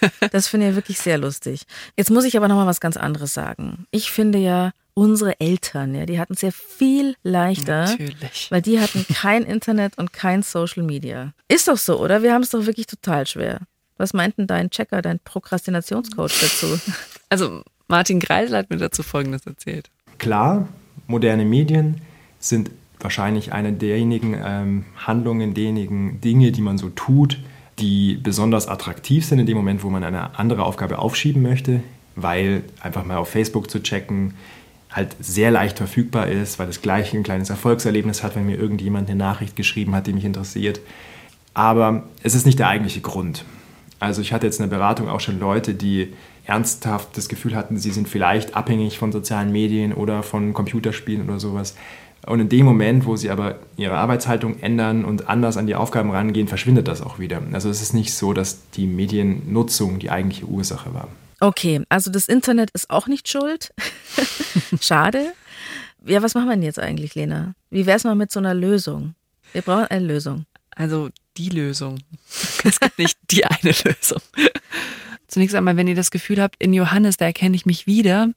[0.32, 1.62] Das finde ich wirklich sehr lustig.
[1.96, 3.86] Jetzt muss ich aber nochmal was ganz anderes sagen.
[3.90, 7.84] Ich finde ja unsere Eltern, ja, die hatten es ja viel leichter.
[7.84, 8.50] Natürlich.
[8.50, 11.32] Weil die hatten kein Internet und kein Social Media.
[11.48, 12.22] Ist doch so, oder?
[12.22, 13.60] Wir haben es doch wirklich total schwer.
[13.98, 16.78] Was meint denn dein Checker, dein Prokrastinationscoach dazu?
[17.28, 19.90] Also Martin Greisel hat mir dazu Folgendes erzählt.
[20.18, 20.68] Klar,
[21.08, 22.00] moderne Medien
[22.38, 27.40] sind wahrscheinlich eine derjenigen ähm, Handlungen, derjenigen Dinge, die man so tut,
[27.78, 31.82] die besonders attraktiv sind in dem Moment, wo man eine andere Aufgabe aufschieben möchte,
[32.14, 34.34] weil einfach mal auf Facebook zu checken
[34.90, 39.10] halt sehr leicht verfügbar ist, weil es gleich ein kleines Erfolgserlebnis hat, wenn mir irgendjemand
[39.10, 40.80] eine Nachricht geschrieben hat, die mich interessiert.
[41.52, 43.44] Aber es ist nicht der eigentliche Grund.
[43.98, 46.12] Also ich hatte jetzt in der Beratung auch schon Leute, die
[46.44, 51.40] ernsthaft das Gefühl hatten, sie sind vielleicht abhängig von sozialen Medien oder von Computerspielen oder
[51.40, 51.74] sowas.
[52.26, 56.10] Und in dem Moment, wo sie aber ihre Arbeitshaltung ändern und anders an die Aufgaben
[56.10, 57.40] rangehen, verschwindet das auch wieder.
[57.52, 61.08] Also es ist nicht so, dass die Mediennutzung die eigentliche Ursache war.
[61.38, 63.72] Okay, also das Internet ist auch nicht schuld.
[64.80, 65.32] Schade.
[66.04, 67.54] Ja, was machen wir denn jetzt eigentlich, Lena?
[67.70, 69.14] Wie wäre es mal mit so einer Lösung?
[69.52, 70.46] Wir brauchen eine Lösung.
[70.74, 71.98] Also die Lösung.
[72.64, 74.20] Es gibt nicht die eine Lösung.
[75.28, 78.30] Zunächst einmal, wenn ihr das Gefühl habt, in Johannes, da erkenne ich mich wieder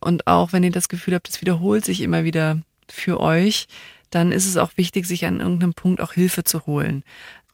[0.00, 3.66] und auch wenn ihr das Gefühl habt, es wiederholt sich immer wieder für euch,
[4.10, 7.02] dann ist es auch wichtig, sich an irgendeinem Punkt auch Hilfe zu holen.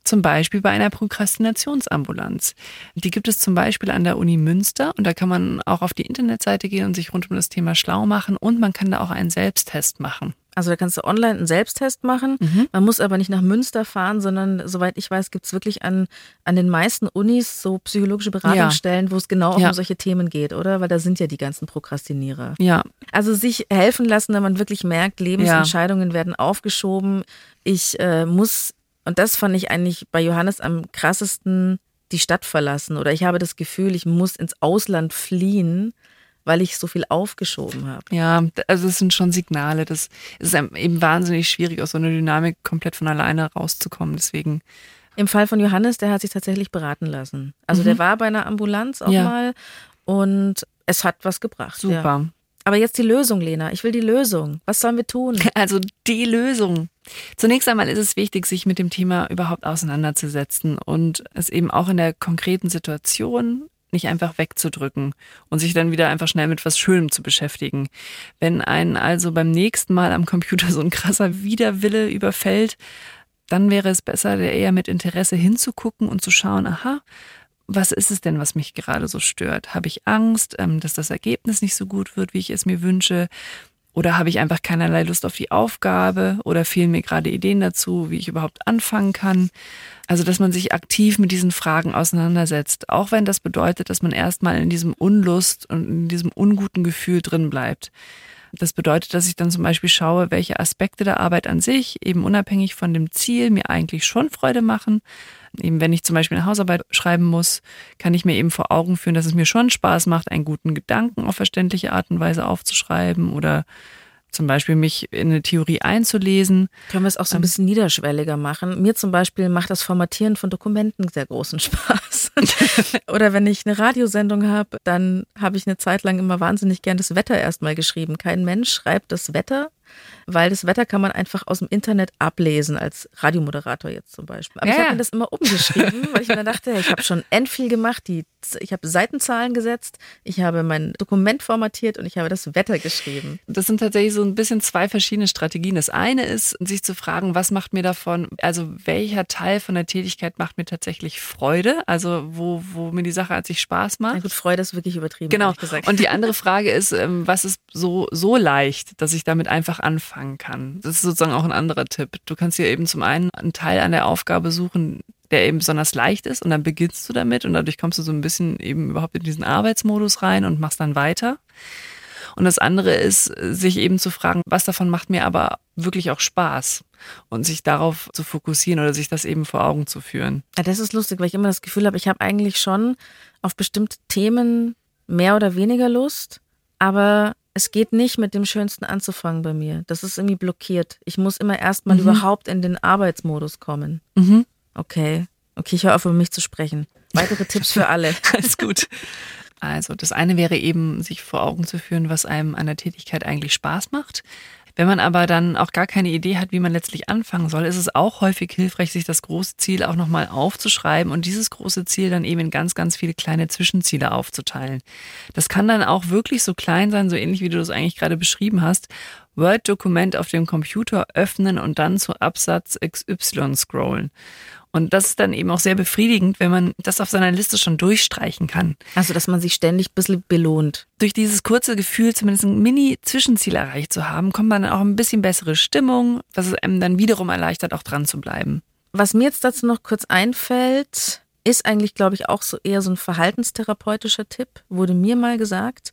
[0.05, 2.55] Zum Beispiel bei einer Prokrastinationsambulanz.
[2.97, 5.95] Die gibt es zum Beispiel an der Uni Münster und da kann man auch auf
[5.95, 9.01] die Internetseite gehen und sich rund um das Thema schlau machen und man kann da
[9.01, 10.35] auch einen Selbsttest machen.
[10.55, 12.37] Also da kannst du online einen Selbsttest machen.
[12.39, 12.69] Mhm.
[12.73, 16.09] Man muss aber nicht nach Münster fahren, sondern soweit ich weiß, gibt es wirklich an,
[16.45, 19.11] an den meisten Unis so psychologische Beratungsstellen, ja.
[19.11, 19.69] wo es genau ja.
[19.69, 20.81] um solche Themen geht, oder?
[20.81, 22.55] Weil da sind ja die ganzen Prokrastinierer.
[22.59, 22.83] Ja.
[23.13, 26.15] Also sich helfen lassen, wenn man wirklich merkt, Lebensentscheidungen ja.
[26.15, 27.25] werden aufgeschoben.
[27.65, 31.79] Ich äh, muss, und das fand ich eigentlich bei Johannes am krassesten,
[32.13, 32.99] die Stadt verlassen.
[32.99, 35.95] Oder ich habe das Gefühl, ich muss ins Ausland fliehen
[36.45, 38.05] weil ich so viel aufgeschoben habe.
[38.11, 39.85] Ja, also es sind schon Signale.
[39.85, 44.17] Das ist eben wahnsinnig schwierig, aus so einer Dynamik komplett von alleine rauszukommen.
[44.17, 44.63] Deswegen.
[45.17, 47.55] Im Fall von Johannes, der hat sich tatsächlich beraten lassen.
[47.67, 47.87] Also mhm.
[47.87, 49.25] der war bei einer Ambulanz auch ja.
[49.25, 49.55] mal
[50.05, 51.81] und es hat was gebracht.
[51.81, 52.03] Super.
[52.03, 52.27] Ja.
[52.65, 53.73] Aber jetzt die Lösung, Lena.
[53.73, 54.61] Ich will die Lösung.
[54.67, 55.39] Was sollen wir tun?
[55.55, 56.89] Also die Lösung.
[57.37, 61.89] Zunächst einmal ist es wichtig, sich mit dem Thema überhaupt auseinanderzusetzen und es eben auch
[61.89, 65.15] in der konkreten Situation nicht einfach wegzudrücken
[65.51, 67.89] und sich dann wieder einfach schnell mit was Schönem zu beschäftigen.
[68.41, 72.77] Wenn einen also beim nächsten Mal am Computer so ein krasser Widerwille überfällt,
[73.49, 77.03] dann wäre es besser, eher mit Interesse hinzugucken und zu schauen, aha,
[77.67, 79.75] was ist es denn, was mich gerade so stört?
[79.75, 82.83] Habe ich Angst, ähm, dass das Ergebnis nicht so gut wird, wie ich es mir
[82.83, 83.29] wünsche?
[83.95, 86.39] Oder habe ich einfach keinerlei Lust auf die Aufgabe?
[86.45, 89.51] Oder fehlen mir gerade Ideen dazu, wie ich überhaupt anfangen kann?
[90.07, 94.13] Also, dass man sich aktiv mit diesen Fragen auseinandersetzt, auch wenn das bedeutet, dass man
[94.13, 97.93] erstmal in diesem Unlust und in diesem unguten Gefühl drin bleibt.
[98.55, 102.23] Das bedeutet, dass ich dann zum Beispiel schaue, welche Aspekte der Arbeit an sich, eben
[102.25, 105.01] unabhängig von dem Ziel, mir eigentlich schon Freude machen.
[105.59, 107.63] Eben wenn ich zum Beispiel eine Hausarbeit schreiben muss,
[107.99, 110.75] kann ich mir eben vor Augen führen, dass es mir schon Spaß macht, einen guten
[110.75, 113.65] Gedanken auf verständliche Art und Weise aufzuschreiben oder
[114.33, 116.69] zum Beispiel mich in eine Theorie einzulesen.
[116.91, 118.83] Können wir es auch so ein ähm, bisschen niederschwelliger machen?
[118.83, 122.33] Mir zum Beispiel macht das Formatieren von Dokumenten sehr großen Spaß.
[123.13, 126.97] Oder wenn ich eine Radiosendung habe, dann habe ich eine Zeit lang immer wahnsinnig gern
[126.97, 128.19] das Wetter erstmal geschrieben.
[128.19, 129.71] Kein Mensch schreibt das Wetter,
[130.27, 134.61] weil das Wetter kann man einfach aus dem Internet ablesen, als Radiomoderator jetzt zum Beispiel.
[134.61, 137.25] Aber ja, ich habe mir das immer umgeschrieben, weil ich mir dachte, ich habe schon
[137.31, 138.25] end viel gemacht, die,
[138.61, 143.39] ich habe Seitenzahlen gesetzt, ich habe mein Dokument formatiert und ich habe das Wetter geschrieben.
[143.47, 145.75] Das sind tatsächlich so ein bisschen zwei verschiedene Strategien.
[145.75, 149.87] Das eine ist, sich zu fragen, was macht mir davon, also welcher Teil von der
[149.87, 154.15] Tätigkeit macht mir tatsächlich Freude, also wo, wo mir die Sache an sich Spaß macht.
[154.15, 155.31] Na gut, Freude ist wirklich übertrieben.
[155.31, 155.53] Genau.
[155.87, 159.81] Und die andere Frage ist, ähm, was ist so, so leicht, dass ich damit einfach
[159.83, 160.81] anfangen kann.
[160.83, 162.17] Das ist sozusagen auch ein anderer Tipp.
[162.27, 165.95] Du kannst dir eben zum einen einen Teil an der Aufgabe suchen, der eben besonders
[165.95, 168.91] leicht ist und dann beginnst du damit und dadurch kommst du so ein bisschen eben
[168.91, 171.39] überhaupt in diesen Arbeitsmodus rein und machst dann weiter.
[172.37, 176.21] Und das andere ist, sich eben zu fragen, was davon macht mir aber wirklich auch
[176.21, 176.85] Spaß
[177.29, 180.43] und sich darauf zu fokussieren oder sich das eben vor Augen zu führen.
[180.57, 182.97] Ja, das ist lustig, weil ich immer das Gefühl habe, ich habe eigentlich schon
[183.43, 186.41] auf bestimmte Themen mehr oder weniger Lust,
[186.79, 189.85] aber es geht nicht mit dem Schönsten anzufangen bei mir.
[189.87, 190.99] Das ist irgendwie blockiert.
[191.05, 192.03] Ich muss immer erstmal mhm.
[192.03, 194.01] überhaupt in den Arbeitsmodus kommen.
[194.15, 194.47] Mhm.
[194.75, 195.27] Okay.
[195.55, 196.87] Okay, ich höre auf, über mich zu sprechen.
[197.13, 198.15] Weitere Tipps für alle.
[198.33, 198.89] Alles gut.
[199.61, 203.25] Also, das eine wäre eben, sich vor Augen zu führen, was einem an der Tätigkeit
[203.25, 204.25] eigentlich Spaß macht.
[204.75, 207.77] Wenn man aber dann auch gar keine Idee hat, wie man letztlich anfangen soll, ist
[207.77, 212.11] es auch häufig hilfreich, sich das große Ziel auch nochmal aufzuschreiben und dieses große Ziel
[212.11, 214.83] dann eben in ganz, ganz viele kleine Zwischenziele aufzuteilen.
[215.35, 218.17] Das kann dann auch wirklich so klein sein, so ähnlich wie du das eigentlich gerade
[218.17, 218.89] beschrieben hast.
[219.35, 224.11] Word-Dokument auf dem Computer öffnen und dann zu Absatz XY scrollen.
[224.73, 227.77] Und das ist dann eben auch sehr befriedigend, wenn man das auf seiner Liste schon
[227.77, 228.77] durchstreichen kann.
[228.95, 230.87] Also, dass man sich ständig ein bisschen belohnt.
[230.99, 234.97] Durch dieses kurze Gefühl, zumindest ein Mini-Zwischenziel erreicht zu haben, kommt man dann auch ein
[234.97, 238.63] bisschen bessere Stimmung, was es einem dann wiederum erleichtert, auch dran zu bleiben.
[238.93, 242.91] Was mir jetzt dazu noch kurz einfällt, ist eigentlich, glaube ich, auch so eher so
[242.91, 245.93] ein verhaltenstherapeutischer Tipp, wurde mir mal gesagt.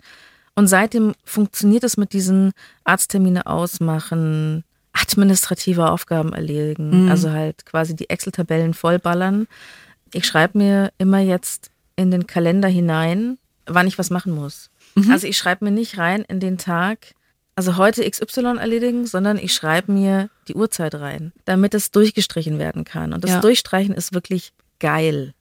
[0.56, 2.52] Und seitdem funktioniert es mit diesen
[2.84, 4.64] Arzttermine ausmachen,
[5.02, 7.12] administrative Aufgaben erledigen, mhm.
[7.12, 9.48] also halt quasi die Excel-Tabellen vollballern.
[10.14, 14.70] Ich schreibe mir immer jetzt in den Kalender hinein, wann ich was machen muss.
[14.96, 15.12] Mhm.
[15.12, 17.14] Also ich schreibe mir nicht rein in den Tag,
[17.56, 22.86] also heute XY erledigen, sondern ich schreibe mir die Uhrzeit rein, damit es durchgestrichen werden
[22.86, 23.14] kann.
[23.14, 23.42] Und das ja.
[23.42, 25.34] Durchstreichen ist wirklich geil.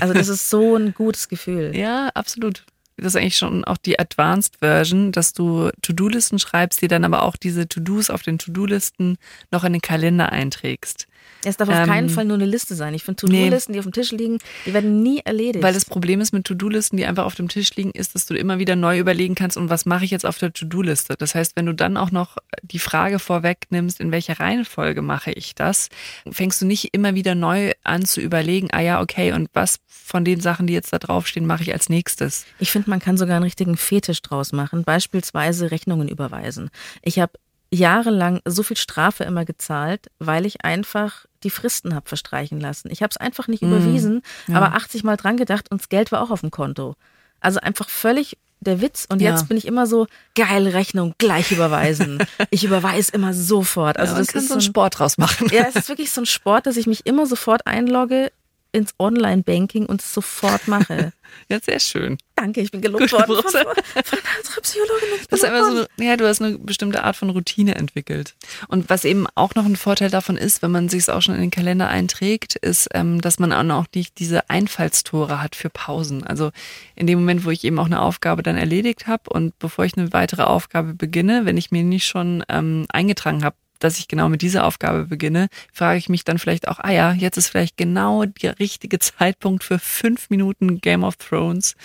[0.00, 1.76] Also das ist so ein gutes Gefühl.
[1.76, 2.64] Ja, absolut
[2.96, 7.22] das ist eigentlich schon auch die Advanced Version, dass du To-Do-Listen schreibst, die dann aber
[7.22, 9.18] auch diese To-Dos auf den To-Do-Listen
[9.50, 11.06] noch in den Kalender einträgst.
[11.44, 12.94] Es darf auf ähm, keinen Fall nur eine Liste sein.
[12.94, 13.76] Ich finde To-Do-Listen, nee.
[13.76, 15.62] die auf dem Tisch liegen, die werden nie erledigt.
[15.62, 18.34] Weil das Problem ist mit To-Do-Listen, die einfach auf dem Tisch liegen, ist, dass du
[18.34, 21.14] immer wieder neu überlegen kannst, und was mache ich jetzt auf der To-Do-Liste?
[21.18, 25.54] Das heißt, wenn du dann auch noch die Frage vorwegnimmst, in welcher Reihenfolge mache ich
[25.54, 25.88] das,
[26.30, 30.24] fängst du nicht immer wieder neu an zu überlegen, ah ja, okay, und was von
[30.24, 32.46] den Sachen, die jetzt da draufstehen, mache ich als nächstes?
[32.58, 36.70] Ich finde, man kann sogar einen richtigen Fetisch draus machen, beispielsweise Rechnungen überweisen.
[37.02, 37.32] Ich habe
[37.74, 42.90] jahrelang so viel Strafe immer gezahlt, weil ich einfach die Fristen habe verstreichen lassen.
[42.90, 44.56] Ich habe es einfach nicht mm, überwiesen, ja.
[44.56, 46.94] aber 80 Mal dran gedacht und das Geld war auch auf dem Konto.
[47.40, 49.06] Also einfach völlig der Witz.
[49.10, 49.32] Und ja.
[49.32, 52.24] jetzt bin ich immer so, geil, Rechnung, gleich überweisen.
[52.50, 53.98] ich überweise immer sofort.
[53.98, 55.48] Also ja, das kann ist so ein Sport draus machen.
[55.52, 58.32] Ja, es ist wirklich so ein Sport, dass ich mich immer sofort einlogge
[58.74, 61.12] ins Online-Banking und es sofort mache.
[61.48, 62.16] Ja, sehr schön.
[62.36, 65.08] Danke, ich bin gelobt worden von, von, unserer Psychologin.
[65.28, 68.34] Das ist einfach so, ja, du hast eine bestimmte Art von Routine entwickelt.
[68.68, 71.34] Und was eben auch noch ein Vorteil davon ist, wenn man sich es auch schon
[71.34, 75.70] in den Kalender einträgt, ist, ähm, dass man auch noch nicht diese Einfallstore hat für
[75.70, 76.24] Pausen.
[76.24, 76.50] Also
[76.94, 79.96] in dem Moment, wo ich eben auch eine Aufgabe dann erledigt habe und bevor ich
[79.96, 84.28] eine weitere Aufgabe beginne, wenn ich mir nicht schon ähm, eingetragen habe, dass ich genau
[84.28, 87.76] mit dieser Aufgabe beginne, frage ich mich dann vielleicht auch, ah ja, jetzt ist vielleicht
[87.76, 91.76] genau der richtige Zeitpunkt für fünf Minuten Game of Thrones.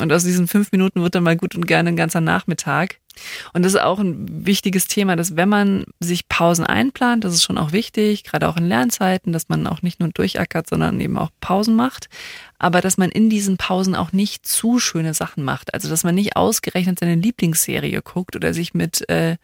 [0.00, 2.98] Und aus diesen fünf Minuten wird dann mal gut und gerne ein ganzer Nachmittag.
[3.52, 7.44] Und das ist auch ein wichtiges Thema, dass wenn man sich Pausen einplant, das ist
[7.44, 11.16] schon auch wichtig, gerade auch in Lernzeiten, dass man auch nicht nur durchackert, sondern eben
[11.16, 12.08] auch Pausen macht,
[12.58, 15.74] aber dass man in diesen Pausen auch nicht zu schöne Sachen macht.
[15.74, 19.36] Also dass man nicht ausgerechnet seine Lieblingsserie guckt oder sich mit äh,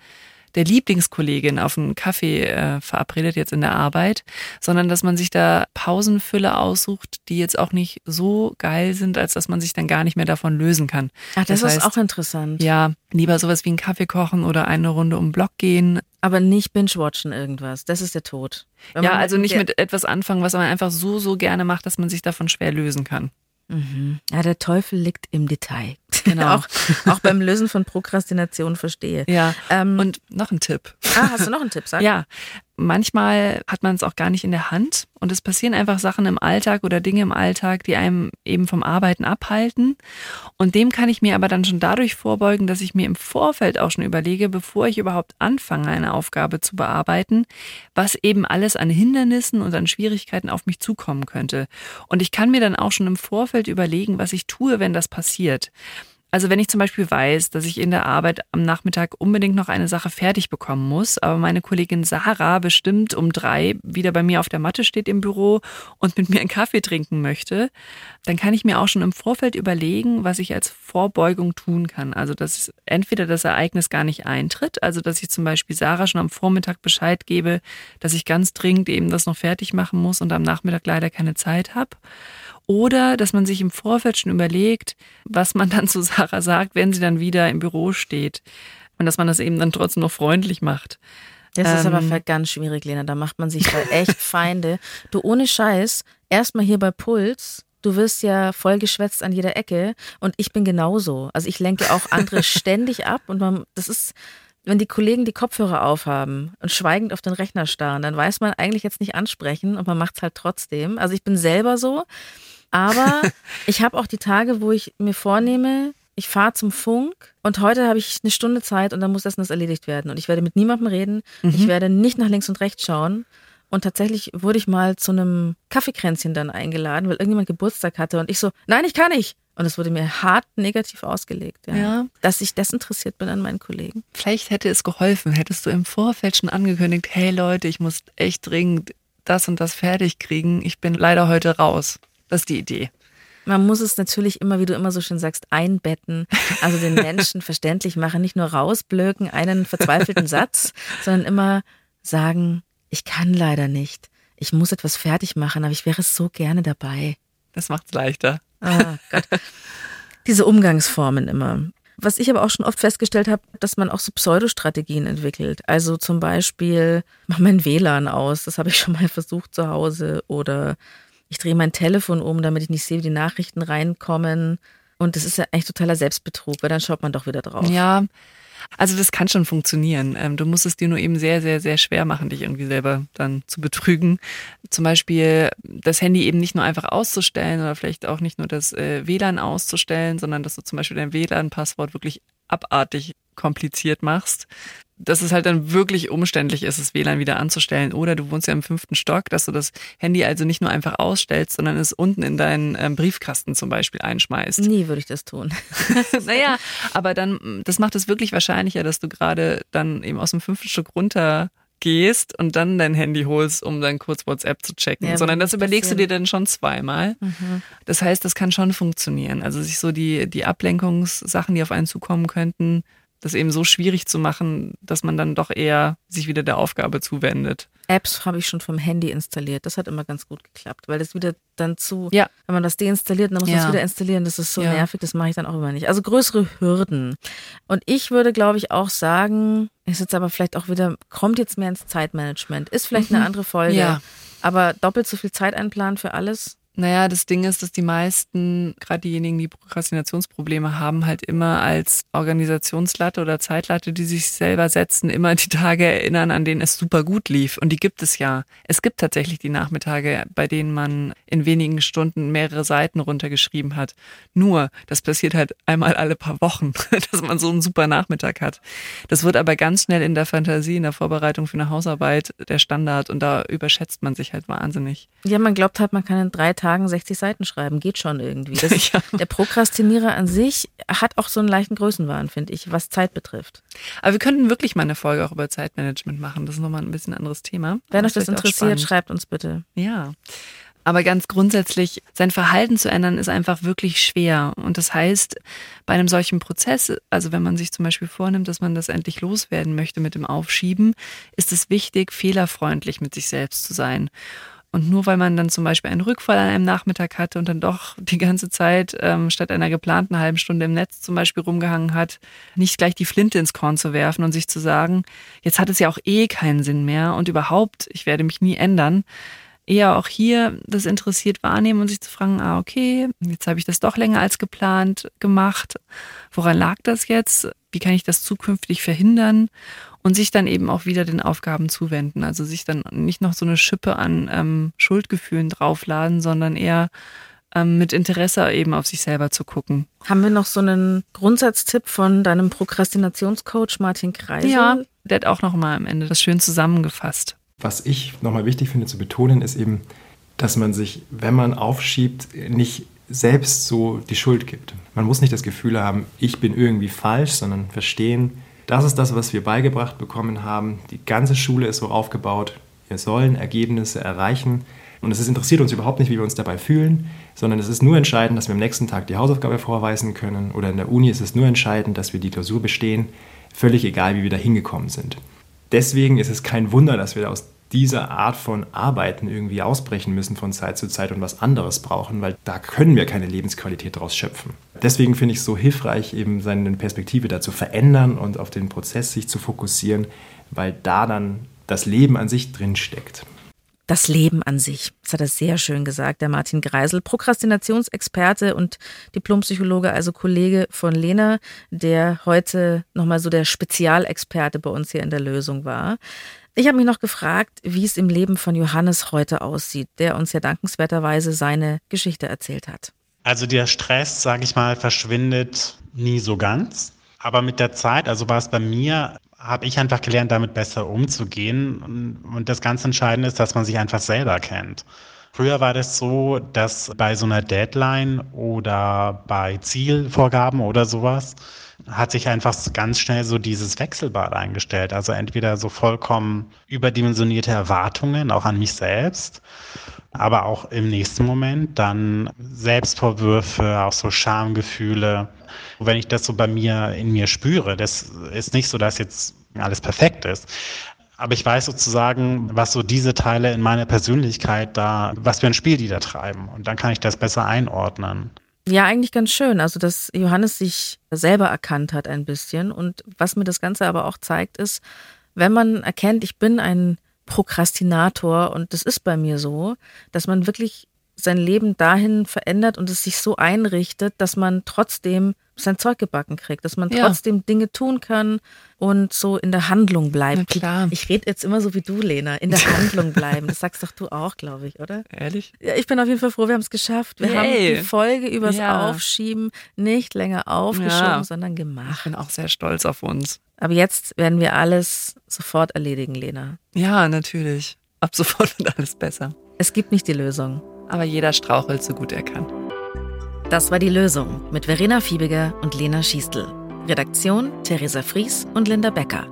[0.54, 4.24] der Lieblingskollegin auf einen Kaffee äh, verabredet, jetzt in der Arbeit,
[4.60, 9.34] sondern dass man sich da Pausenfülle aussucht, die jetzt auch nicht so geil sind, als
[9.34, 11.10] dass man sich dann gar nicht mehr davon lösen kann.
[11.34, 12.62] Ach, das, das ist heißt, auch interessant.
[12.62, 16.00] Ja, lieber sowas wie einen Kaffee kochen oder eine Runde um Block gehen.
[16.20, 17.84] Aber nicht binge-watchen irgendwas.
[17.84, 18.66] Das ist der Tod.
[18.92, 21.98] Wenn ja, also nicht mit etwas anfangen, was man einfach so, so gerne macht, dass
[21.98, 23.30] man sich davon schwer lösen kann.
[23.68, 24.20] Mhm.
[24.30, 25.96] Ja, der Teufel liegt im Detail.
[26.30, 26.56] Genau.
[26.56, 26.66] auch,
[27.06, 29.24] auch beim Lösen von Prokrastination verstehe.
[29.28, 29.54] Ja.
[29.68, 30.94] Ähm, und noch ein Tipp.
[31.16, 31.86] Ah, hast du noch einen Tipp?
[31.86, 32.02] Sag.
[32.10, 32.24] Ja.
[32.80, 36.24] Manchmal hat man es auch gar nicht in der Hand und es passieren einfach Sachen
[36.24, 39.98] im Alltag oder Dinge im Alltag, die einem eben vom Arbeiten abhalten.
[40.56, 43.78] Und dem kann ich mir aber dann schon dadurch vorbeugen, dass ich mir im Vorfeld
[43.78, 47.44] auch schon überlege, bevor ich überhaupt anfange, eine Aufgabe zu bearbeiten,
[47.94, 51.66] was eben alles an Hindernissen und an Schwierigkeiten auf mich zukommen könnte.
[52.08, 55.06] Und ich kann mir dann auch schon im Vorfeld überlegen, was ich tue, wenn das
[55.06, 55.70] passiert.
[56.30, 59.68] Also wenn ich zum Beispiel weiß, dass ich in der Arbeit am Nachmittag unbedingt noch
[59.68, 64.40] eine Sache fertig bekommen muss, aber meine Kollegin Sarah bestimmt um drei wieder bei mir
[64.40, 65.60] auf der Matte steht im Büro
[65.98, 67.70] und mit mir einen Kaffee trinken möchte,
[68.24, 72.14] dann kann ich mir auch schon im Vorfeld überlegen, was ich als Vorbeugung tun kann.
[72.14, 76.20] Also dass entweder das Ereignis gar nicht eintritt, also dass ich zum Beispiel Sarah schon
[76.20, 77.60] am Vormittag Bescheid gebe,
[77.98, 81.34] dass ich ganz dringend eben das noch fertig machen muss und am Nachmittag leider keine
[81.34, 81.90] Zeit habe.
[82.70, 86.92] Oder dass man sich im Vorfeld schon überlegt, was man dann zu Sarah sagt, wenn
[86.92, 88.42] sie dann wieder im Büro steht.
[88.96, 91.00] Und dass man das eben dann trotzdem noch freundlich macht.
[91.56, 93.02] Das ähm, ist aber ähm, ganz schwierig, Lena.
[93.02, 94.78] Da macht man sich da echt Feinde.
[95.10, 99.94] Du ohne Scheiß, erstmal hier bei Puls, du wirst ja voll geschwätzt an jeder Ecke
[100.20, 101.28] und ich bin genauso.
[101.32, 104.12] Also ich lenke auch andere ständig ab und man, das ist,
[104.62, 108.52] wenn die Kollegen die Kopfhörer aufhaben und schweigend auf den Rechner starren, dann weiß man
[108.52, 111.00] eigentlich jetzt nicht ansprechen und man macht es halt trotzdem.
[111.00, 112.04] Also ich bin selber so.
[112.70, 113.22] Aber
[113.66, 117.88] ich habe auch die Tage, wo ich mir vornehme, ich fahre zum Funk und heute
[117.88, 120.10] habe ich eine Stunde Zeit und dann muss das und das erledigt werden.
[120.10, 121.22] Und ich werde mit niemandem reden.
[121.42, 121.50] Mhm.
[121.50, 123.24] Ich werde nicht nach links und rechts schauen.
[123.70, 128.18] Und tatsächlich wurde ich mal zu einem Kaffeekränzchen dann eingeladen, weil irgendjemand Geburtstag hatte.
[128.18, 129.36] Und ich so, nein, ich kann nicht.
[129.54, 131.76] Und es wurde mir hart negativ ausgelegt, ja.
[131.76, 132.06] Ja.
[132.20, 134.04] Dass ich desinteressiert bin an meinen Kollegen.
[134.12, 138.46] Vielleicht hätte es geholfen, hättest du im Vorfeld schon angekündigt, hey Leute, ich muss echt
[138.46, 138.92] dringend
[139.24, 140.64] das und das fertig kriegen.
[140.64, 142.00] Ich bin leider heute raus.
[142.30, 142.90] Das ist die Idee.
[143.44, 146.26] Man muss es natürlich immer, wie du immer so schön sagst, einbetten,
[146.62, 150.72] also den Menschen verständlich machen, nicht nur rausblöken, einen verzweifelten Satz,
[151.02, 151.62] sondern immer
[152.02, 154.08] sagen, ich kann leider nicht.
[154.36, 157.16] Ich muss etwas fertig machen, aber ich wäre so gerne dabei.
[157.52, 158.40] Das macht's leichter.
[158.60, 159.24] Ah, Gott.
[160.26, 161.62] Diese Umgangsformen immer.
[161.96, 165.60] Was ich aber auch schon oft festgestellt habe, dass man auch so Pseudostrategien entwickelt.
[165.68, 170.22] Also zum Beispiel, mach mein WLAN aus, das habe ich schon mal versucht zu Hause.
[170.26, 170.76] Oder
[171.30, 174.58] ich drehe mein Telefon um, damit ich nicht sehe, wie die Nachrichten reinkommen.
[174.98, 177.68] Und das ist ja eigentlich totaler Selbstbetrug, weil dann schaut man doch wieder drauf.
[177.70, 178.04] Ja,
[178.76, 180.16] also das kann schon funktionieren.
[180.18, 183.06] Ähm, Du musst es dir nur eben sehr, sehr, sehr schwer machen, dich irgendwie selber
[183.14, 184.18] dann zu betrügen.
[184.68, 188.72] Zum Beispiel das Handy eben nicht nur einfach auszustellen oder vielleicht auch nicht nur das
[188.72, 194.46] äh, WLAN auszustellen, sondern dass du zum Beispiel dein WLAN-Passwort wirklich abartig kompliziert machst.
[195.02, 197.92] Dass es halt dann wirklich umständlich ist, das WLAN wieder anzustellen.
[197.92, 200.98] Oder du wohnst ja im fünften Stock, dass du das Handy also nicht nur einfach
[200.98, 204.60] ausstellst, sondern es unten in deinen ähm, Briefkasten zum Beispiel einschmeißt.
[204.60, 205.52] Nie würde ich das tun.
[206.26, 206.58] naja,
[206.92, 210.68] aber dann, das macht es wirklich wahrscheinlicher, dass du gerade dann eben aus dem fünften
[210.68, 215.16] Stück runter gehst und dann dein Handy holst, um dann kurz WhatsApp zu checken, Ja,
[215.16, 217.16] sondern das überlegst du dir dann schon zweimal.
[217.86, 219.42] Das heißt, das kann schon funktionieren.
[219.42, 222.84] Also sich so die, die Ablenkungssachen, die auf einen zukommen könnten,
[223.20, 227.00] das eben so schwierig zu machen, dass man dann doch eher sich wieder der Aufgabe
[227.00, 227.68] zuwendet.
[227.86, 229.66] Apps habe ich schon vom Handy installiert.
[229.66, 232.28] Das hat immer ganz gut geklappt, weil das wieder dann zu, Ja.
[232.46, 233.64] wenn man das deinstalliert, dann muss man Ja.
[233.64, 234.24] es wieder installieren.
[234.24, 234.72] Das ist so Ja.
[234.72, 235.88] nervig, das mache ich dann auch immer nicht.
[235.88, 237.16] Also größere Hürden.
[237.66, 241.58] Und ich würde, glaube ich, auch sagen, ist jetzt aber vielleicht auch wieder, kommt jetzt
[241.58, 242.68] mehr ins Zeitmanagement.
[242.70, 243.72] Ist vielleicht eine andere Folge.
[243.74, 243.78] Mhm.
[243.78, 244.00] Ja.
[244.42, 246.56] Aber doppelt so viel Zeit einplanen für alles.
[246.80, 252.06] Naja, das Ding ist, dass die meisten, gerade diejenigen, die Prokrastinationsprobleme haben, halt immer als
[252.12, 257.04] Organisationslatte oder Zeitlatte, die sich selber setzen, immer die Tage erinnern, an denen es super
[257.04, 257.58] gut lief.
[257.58, 258.44] Und die gibt es ja.
[258.64, 263.94] Es gibt tatsächlich die Nachmittage, bei denen man in wenigen Stunden mehrere Seiten runtergeschrieben hat.
[264.32, 266.72] Nur, das passiert halt einmal alle paar Wochen,
[267.12, 268.62] dass man so einen super Nachmittag hat.
[269.08, 272.58] Das wird aber ganz schnell in der Fantasie, in der Vorbereitung für eine Hausarbeit der
[272.58, 275.10] Standard und da überschätzt man sich halt wahnsinnig.
[275.24, 277.80] Ja, man glaubt halt, man kann in drei Tagen 60 Seiten schreiben.
[277.80, 278.54] Geht schon irgendwie.
[278.60, 279.00] Das Ja.
[279.12, 283.62] Der Prokrastinierer an sich hat auch so einen leichten Größenwahn, finde ich, was Zeit betrifft.
[284.02, 286.46] Aber wir könnten wirklich mal eine Folge auch über Zeitmanagement machen.
[286.46, 287.78] Das ist nochmal ein bisschen anderes Thema.
[287.90, 289.64] Wenn euch das auch interessiert, schreibt uns bitte.
[289.74, 290.12] Ja.
[290.84, 294.52] Aber ganz grundsätzlich, sein Verhalten zu ändern, ist einfach wirklich schwer.
[294.56, 295.36] Und das heißt,
[295.84, 299.20] bei einem solchen Prozess, also wenn man sich zum Beispiel vornimmt, dass man das endlich
[299.20, 300.94] loswerden möchte mit dem Aufschieben,
[301.36, 304.10] ist es wichtig, fehlerfreundlich mit sich selbst zu sein.
[304.72, 307.60] Und nur weil man dann zum Beispiel einen Rückfall an einem Nachmittag hatte und dann
[307.60, 311.92] doch die ganze Zeit ähm, statt einer geplanten halben Stunde im Netz zum Beispiel rumgehangen
[311.92, 312.20] hat,
[312.54, 315.02] nicht gleich die Flinte ins Korn zu werfen und sich zu sagen,
[315.42, 318.54] jetzt hat es ja auch eh keinen Sinn mehr und überhaupt, ich werde mich nie
[318.54, 319.02] ändern.
[319.66, 323.64] Eher auch hier das interessiert wahrnehmen und sich zu fragen, ah, okay, jetzt habe ich
[323.64, 325.74] das doch länger als geplant gemacht.
[326.30, 327.50] Woran lag das jetzt?
[327.72, 329.48] Wie kann ich das zukünftig verhindern?
[330.02, 332.24] und sich dann eben auch wieder den Aufgaben zuwenden.
[332.24, 336.88] Also sich dann nicht noch so eine Schippe an ähm, Schuldgefühlen draufladen, sondern eher
[337.54, 339.86] ähm, mit Interesse eben auf sich selber zu gucken.
[340.04, 344.50] Haben wir noch so einen Grundsatztipp von deinem Prokrastinationscoach Martin Kreisel?
[345.04, 347.36] der hat auch noch mal am Ende das schön zusammengefasst.
[347.58, 349.82] Was ich nochmal wichtig finde zu betonen, ist eben,
[350.36, 354.74] dass man sich, wenn man aufschiebt, nicht selbst so die Schuld gibt.
[354.94, 358.32] Man muss nicht das Gefühl haben, ich bin irgendwie falsch, sondern verstehen,
[358.66, 360.78] das ist das, was wir beigebracht bekommen haben.
[360.92, 362.54] Die ganze Schule ist so aufgebaut,
[362.88, 364.64] wir sollen Ergebnisse erreichen.
[365.00, 367.96] Und es interessiert uns überhaupt nicht, wie wir uns dabei fühlen, sondern es ist nur
[367.96, 370.52] entscheidend, dass wir am nächsten Tag die Hausaufgabe vorweisen können.
[370.52, 373.08] Oder in der Uni ist es nur entscheidend, dass wir die Klausur bestehen,
[373.52, 375.16] völlig egal, wie wir da hingekommen sind.
[375.72, 380.36] Deswegen ist es kein Wunder, dass wir aus dieser Art von Arbeiten irgendwie ausbrechen müssen
[380.36, 384.16] von Zeit zu Zeit und was anderes brauchen, weil da können wir keine Lebensqualität daraus
[384.16, 384.54] schöpfen.
[384.82, 388.68] Deswegen finde ich es so hilfreich, eben seine Perspektive da zu verändern und auf den
[388.68, 390.06] Prozess sich zu fokussieren,
[390.50, 393.24] weil da dann das Leben an sich drin steckt.
[393.90, 394.92] Das Leben an sich.
[395.02, 398.78] Das hat er sehr schön gesagt, der Martin Greisel, Prokrastinationsexperte und
[399.16, 401.40] Diplompsychologe, also Kollege von Lena,
[401.72, 405.98] der heute nochmal so der Spezialexperte bei uns hier in der Lösung war.
[406.54, 410.32] Ich habe mich noch gefragt, wie es im Leben von Johannes heute aussieht, der uns
[410.32, 412.92] ja dankenswerterweise seine Geschichte erzählt hat.
[413.22, 416.92] Also der Stress, sage ich mal, verschwindet nie so ganz.
[417.18, 420.86] Aber mit der Zeit, also war es bei mir, habe ich einfach gelernt, damit besser
[420.86, 422.18] umzugehen.
[422.34, 424.84] Und das ganz Entscheidende ist, dass man sich einfach selber kennt.
[425.32, 431.36] Früher war das so, dass bei so einer Deadline oder bei Zielvorgaben oder sowas
[431.88, 434.92] hat sich einfach ganz schnell so dieses Wechselbad eingestellt.
[434.92, 439.42] Also entweder so vollkommen überdimensionierte Erwartungen, auch an mich selbst,
[440.12, 445.28] aber auch im nächsten Moment dann Selbstvorwürfe, auch so Schamgefühle.
[445.78, 449.34] wenn ich das so bei mir in mir spüre, das ist nicht so, dass jetzt
[449.54, 450.48] alles perfekt ist.
[451.16, 455.54] Aber ich weiß sozusagen, was so diese Teile in meiner Persönlichkeit da, was für ein
[455.54, 456.48] Spiel die da treiben.
[456.48, 458.30] Und dann kann ich das besser einordnen.
[458.70, 459.60] Ja, eigentlich ganz schön.
[459.60, 462.70] Also, dass Johannes sich selber erkannt hat ein bisschen.
[462.70, 464.80] Und was mir das Ganze aber auch zeigt, ist,
[465.34, 469.74] wenn man erkennt, ich bin ein Prokrastinator und das ist bei mir so,
[470.12, 470.86] dass man wirklich
[471.22, 476.36] sein Leben dahin verändert und es sich so einrichtet, dass man trotzdem sein Zeug gebacken
[476.36, 477.06] kriegt, dass man ja.
[477.06, 478.40] trotzdem Dinge tun kann
[478.78, 480.48] und so in der Handlung bleibt.
[480.48, 480.88] klar.
[480.90, 483.46] Ich rede jetzt immer so wie du, Lena, in der Handlung bleiben.
[483.46, 485.04] Das sagst doch du auch, glaube ich, oder?
[485.10, 485.52] Ehrlich?
[485.60, 487.20] Ja, ich bin auf jeden Fall froh, wir haben es geschafft.
[487.20, 487.36] Wir hey.
[487.36, 488.88] haben die Folge übers ja.
[488.88, 491.24] Aufschieben nicht länger aufgeschoben, ja.
[491.24, 491.98] sondern gemacht.
[491.98, 493.40] Ich bin auch sehr stolz auf uns.
[493.58, 496.58] Aber jetzt werden wir alles sofort erledigen, Lena.
[496.74, 497.76] Ja, natürlich.
[498.00, 499.34] Ab sofort wird alles besser.
[499.58, 500.62] Es gibt nicht die Lösung.
[500.90, 502.46] Aber jeder strauchelt so gut er kann.
[503.48, 506.46] Das war die Lösung mit Verena Fiebiger und Lena Schiestel.
[506.88, 509.26] Redaktion Theresa Fries und Linda Becker.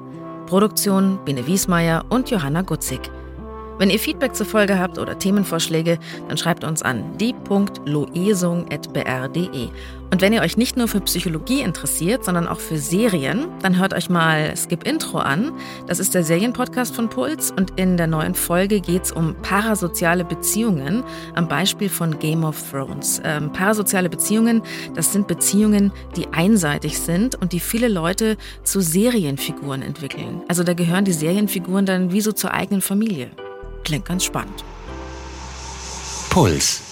[0.47, 3.11] Produktion Bene Wiesmeier und Johanna Gutzig.
[3.79, 5.99] Wenn ihr Feedback zur Folge habt oder Themenvorschläge,
[6.29, 9.69] dann schreibt uns an die.loesung.br.de.
[10.11, 13.95] Und wenn ihr euch nicht nur für Psychologie interessiert, sondern auch für Serien, dann hört
[13.95, 15.53] euch mal Skip Intro an.
[15.87, 20.25] Das ist der Serienpodcast von Puls und in der neuen Folge geht es um parasoziale
[20.25, 21.05] Beziehungen
[21.35, 23.21] am Beispiel von Game of Thrones.
[23.23, 24.63] Ähm, parasoziale Beziehungen,
[24.95, 30.43] das sind Beziehungen, die einseitig sind und die viele Leute zu Serienfiguren entwickeln.
[30.49, 33.31] Also da gehören die Serienfiguren dann wie so zur eigenen Familie.
[33.85, 34.65] Klingt ganz spannend.
[36.31, 36.88] Puls.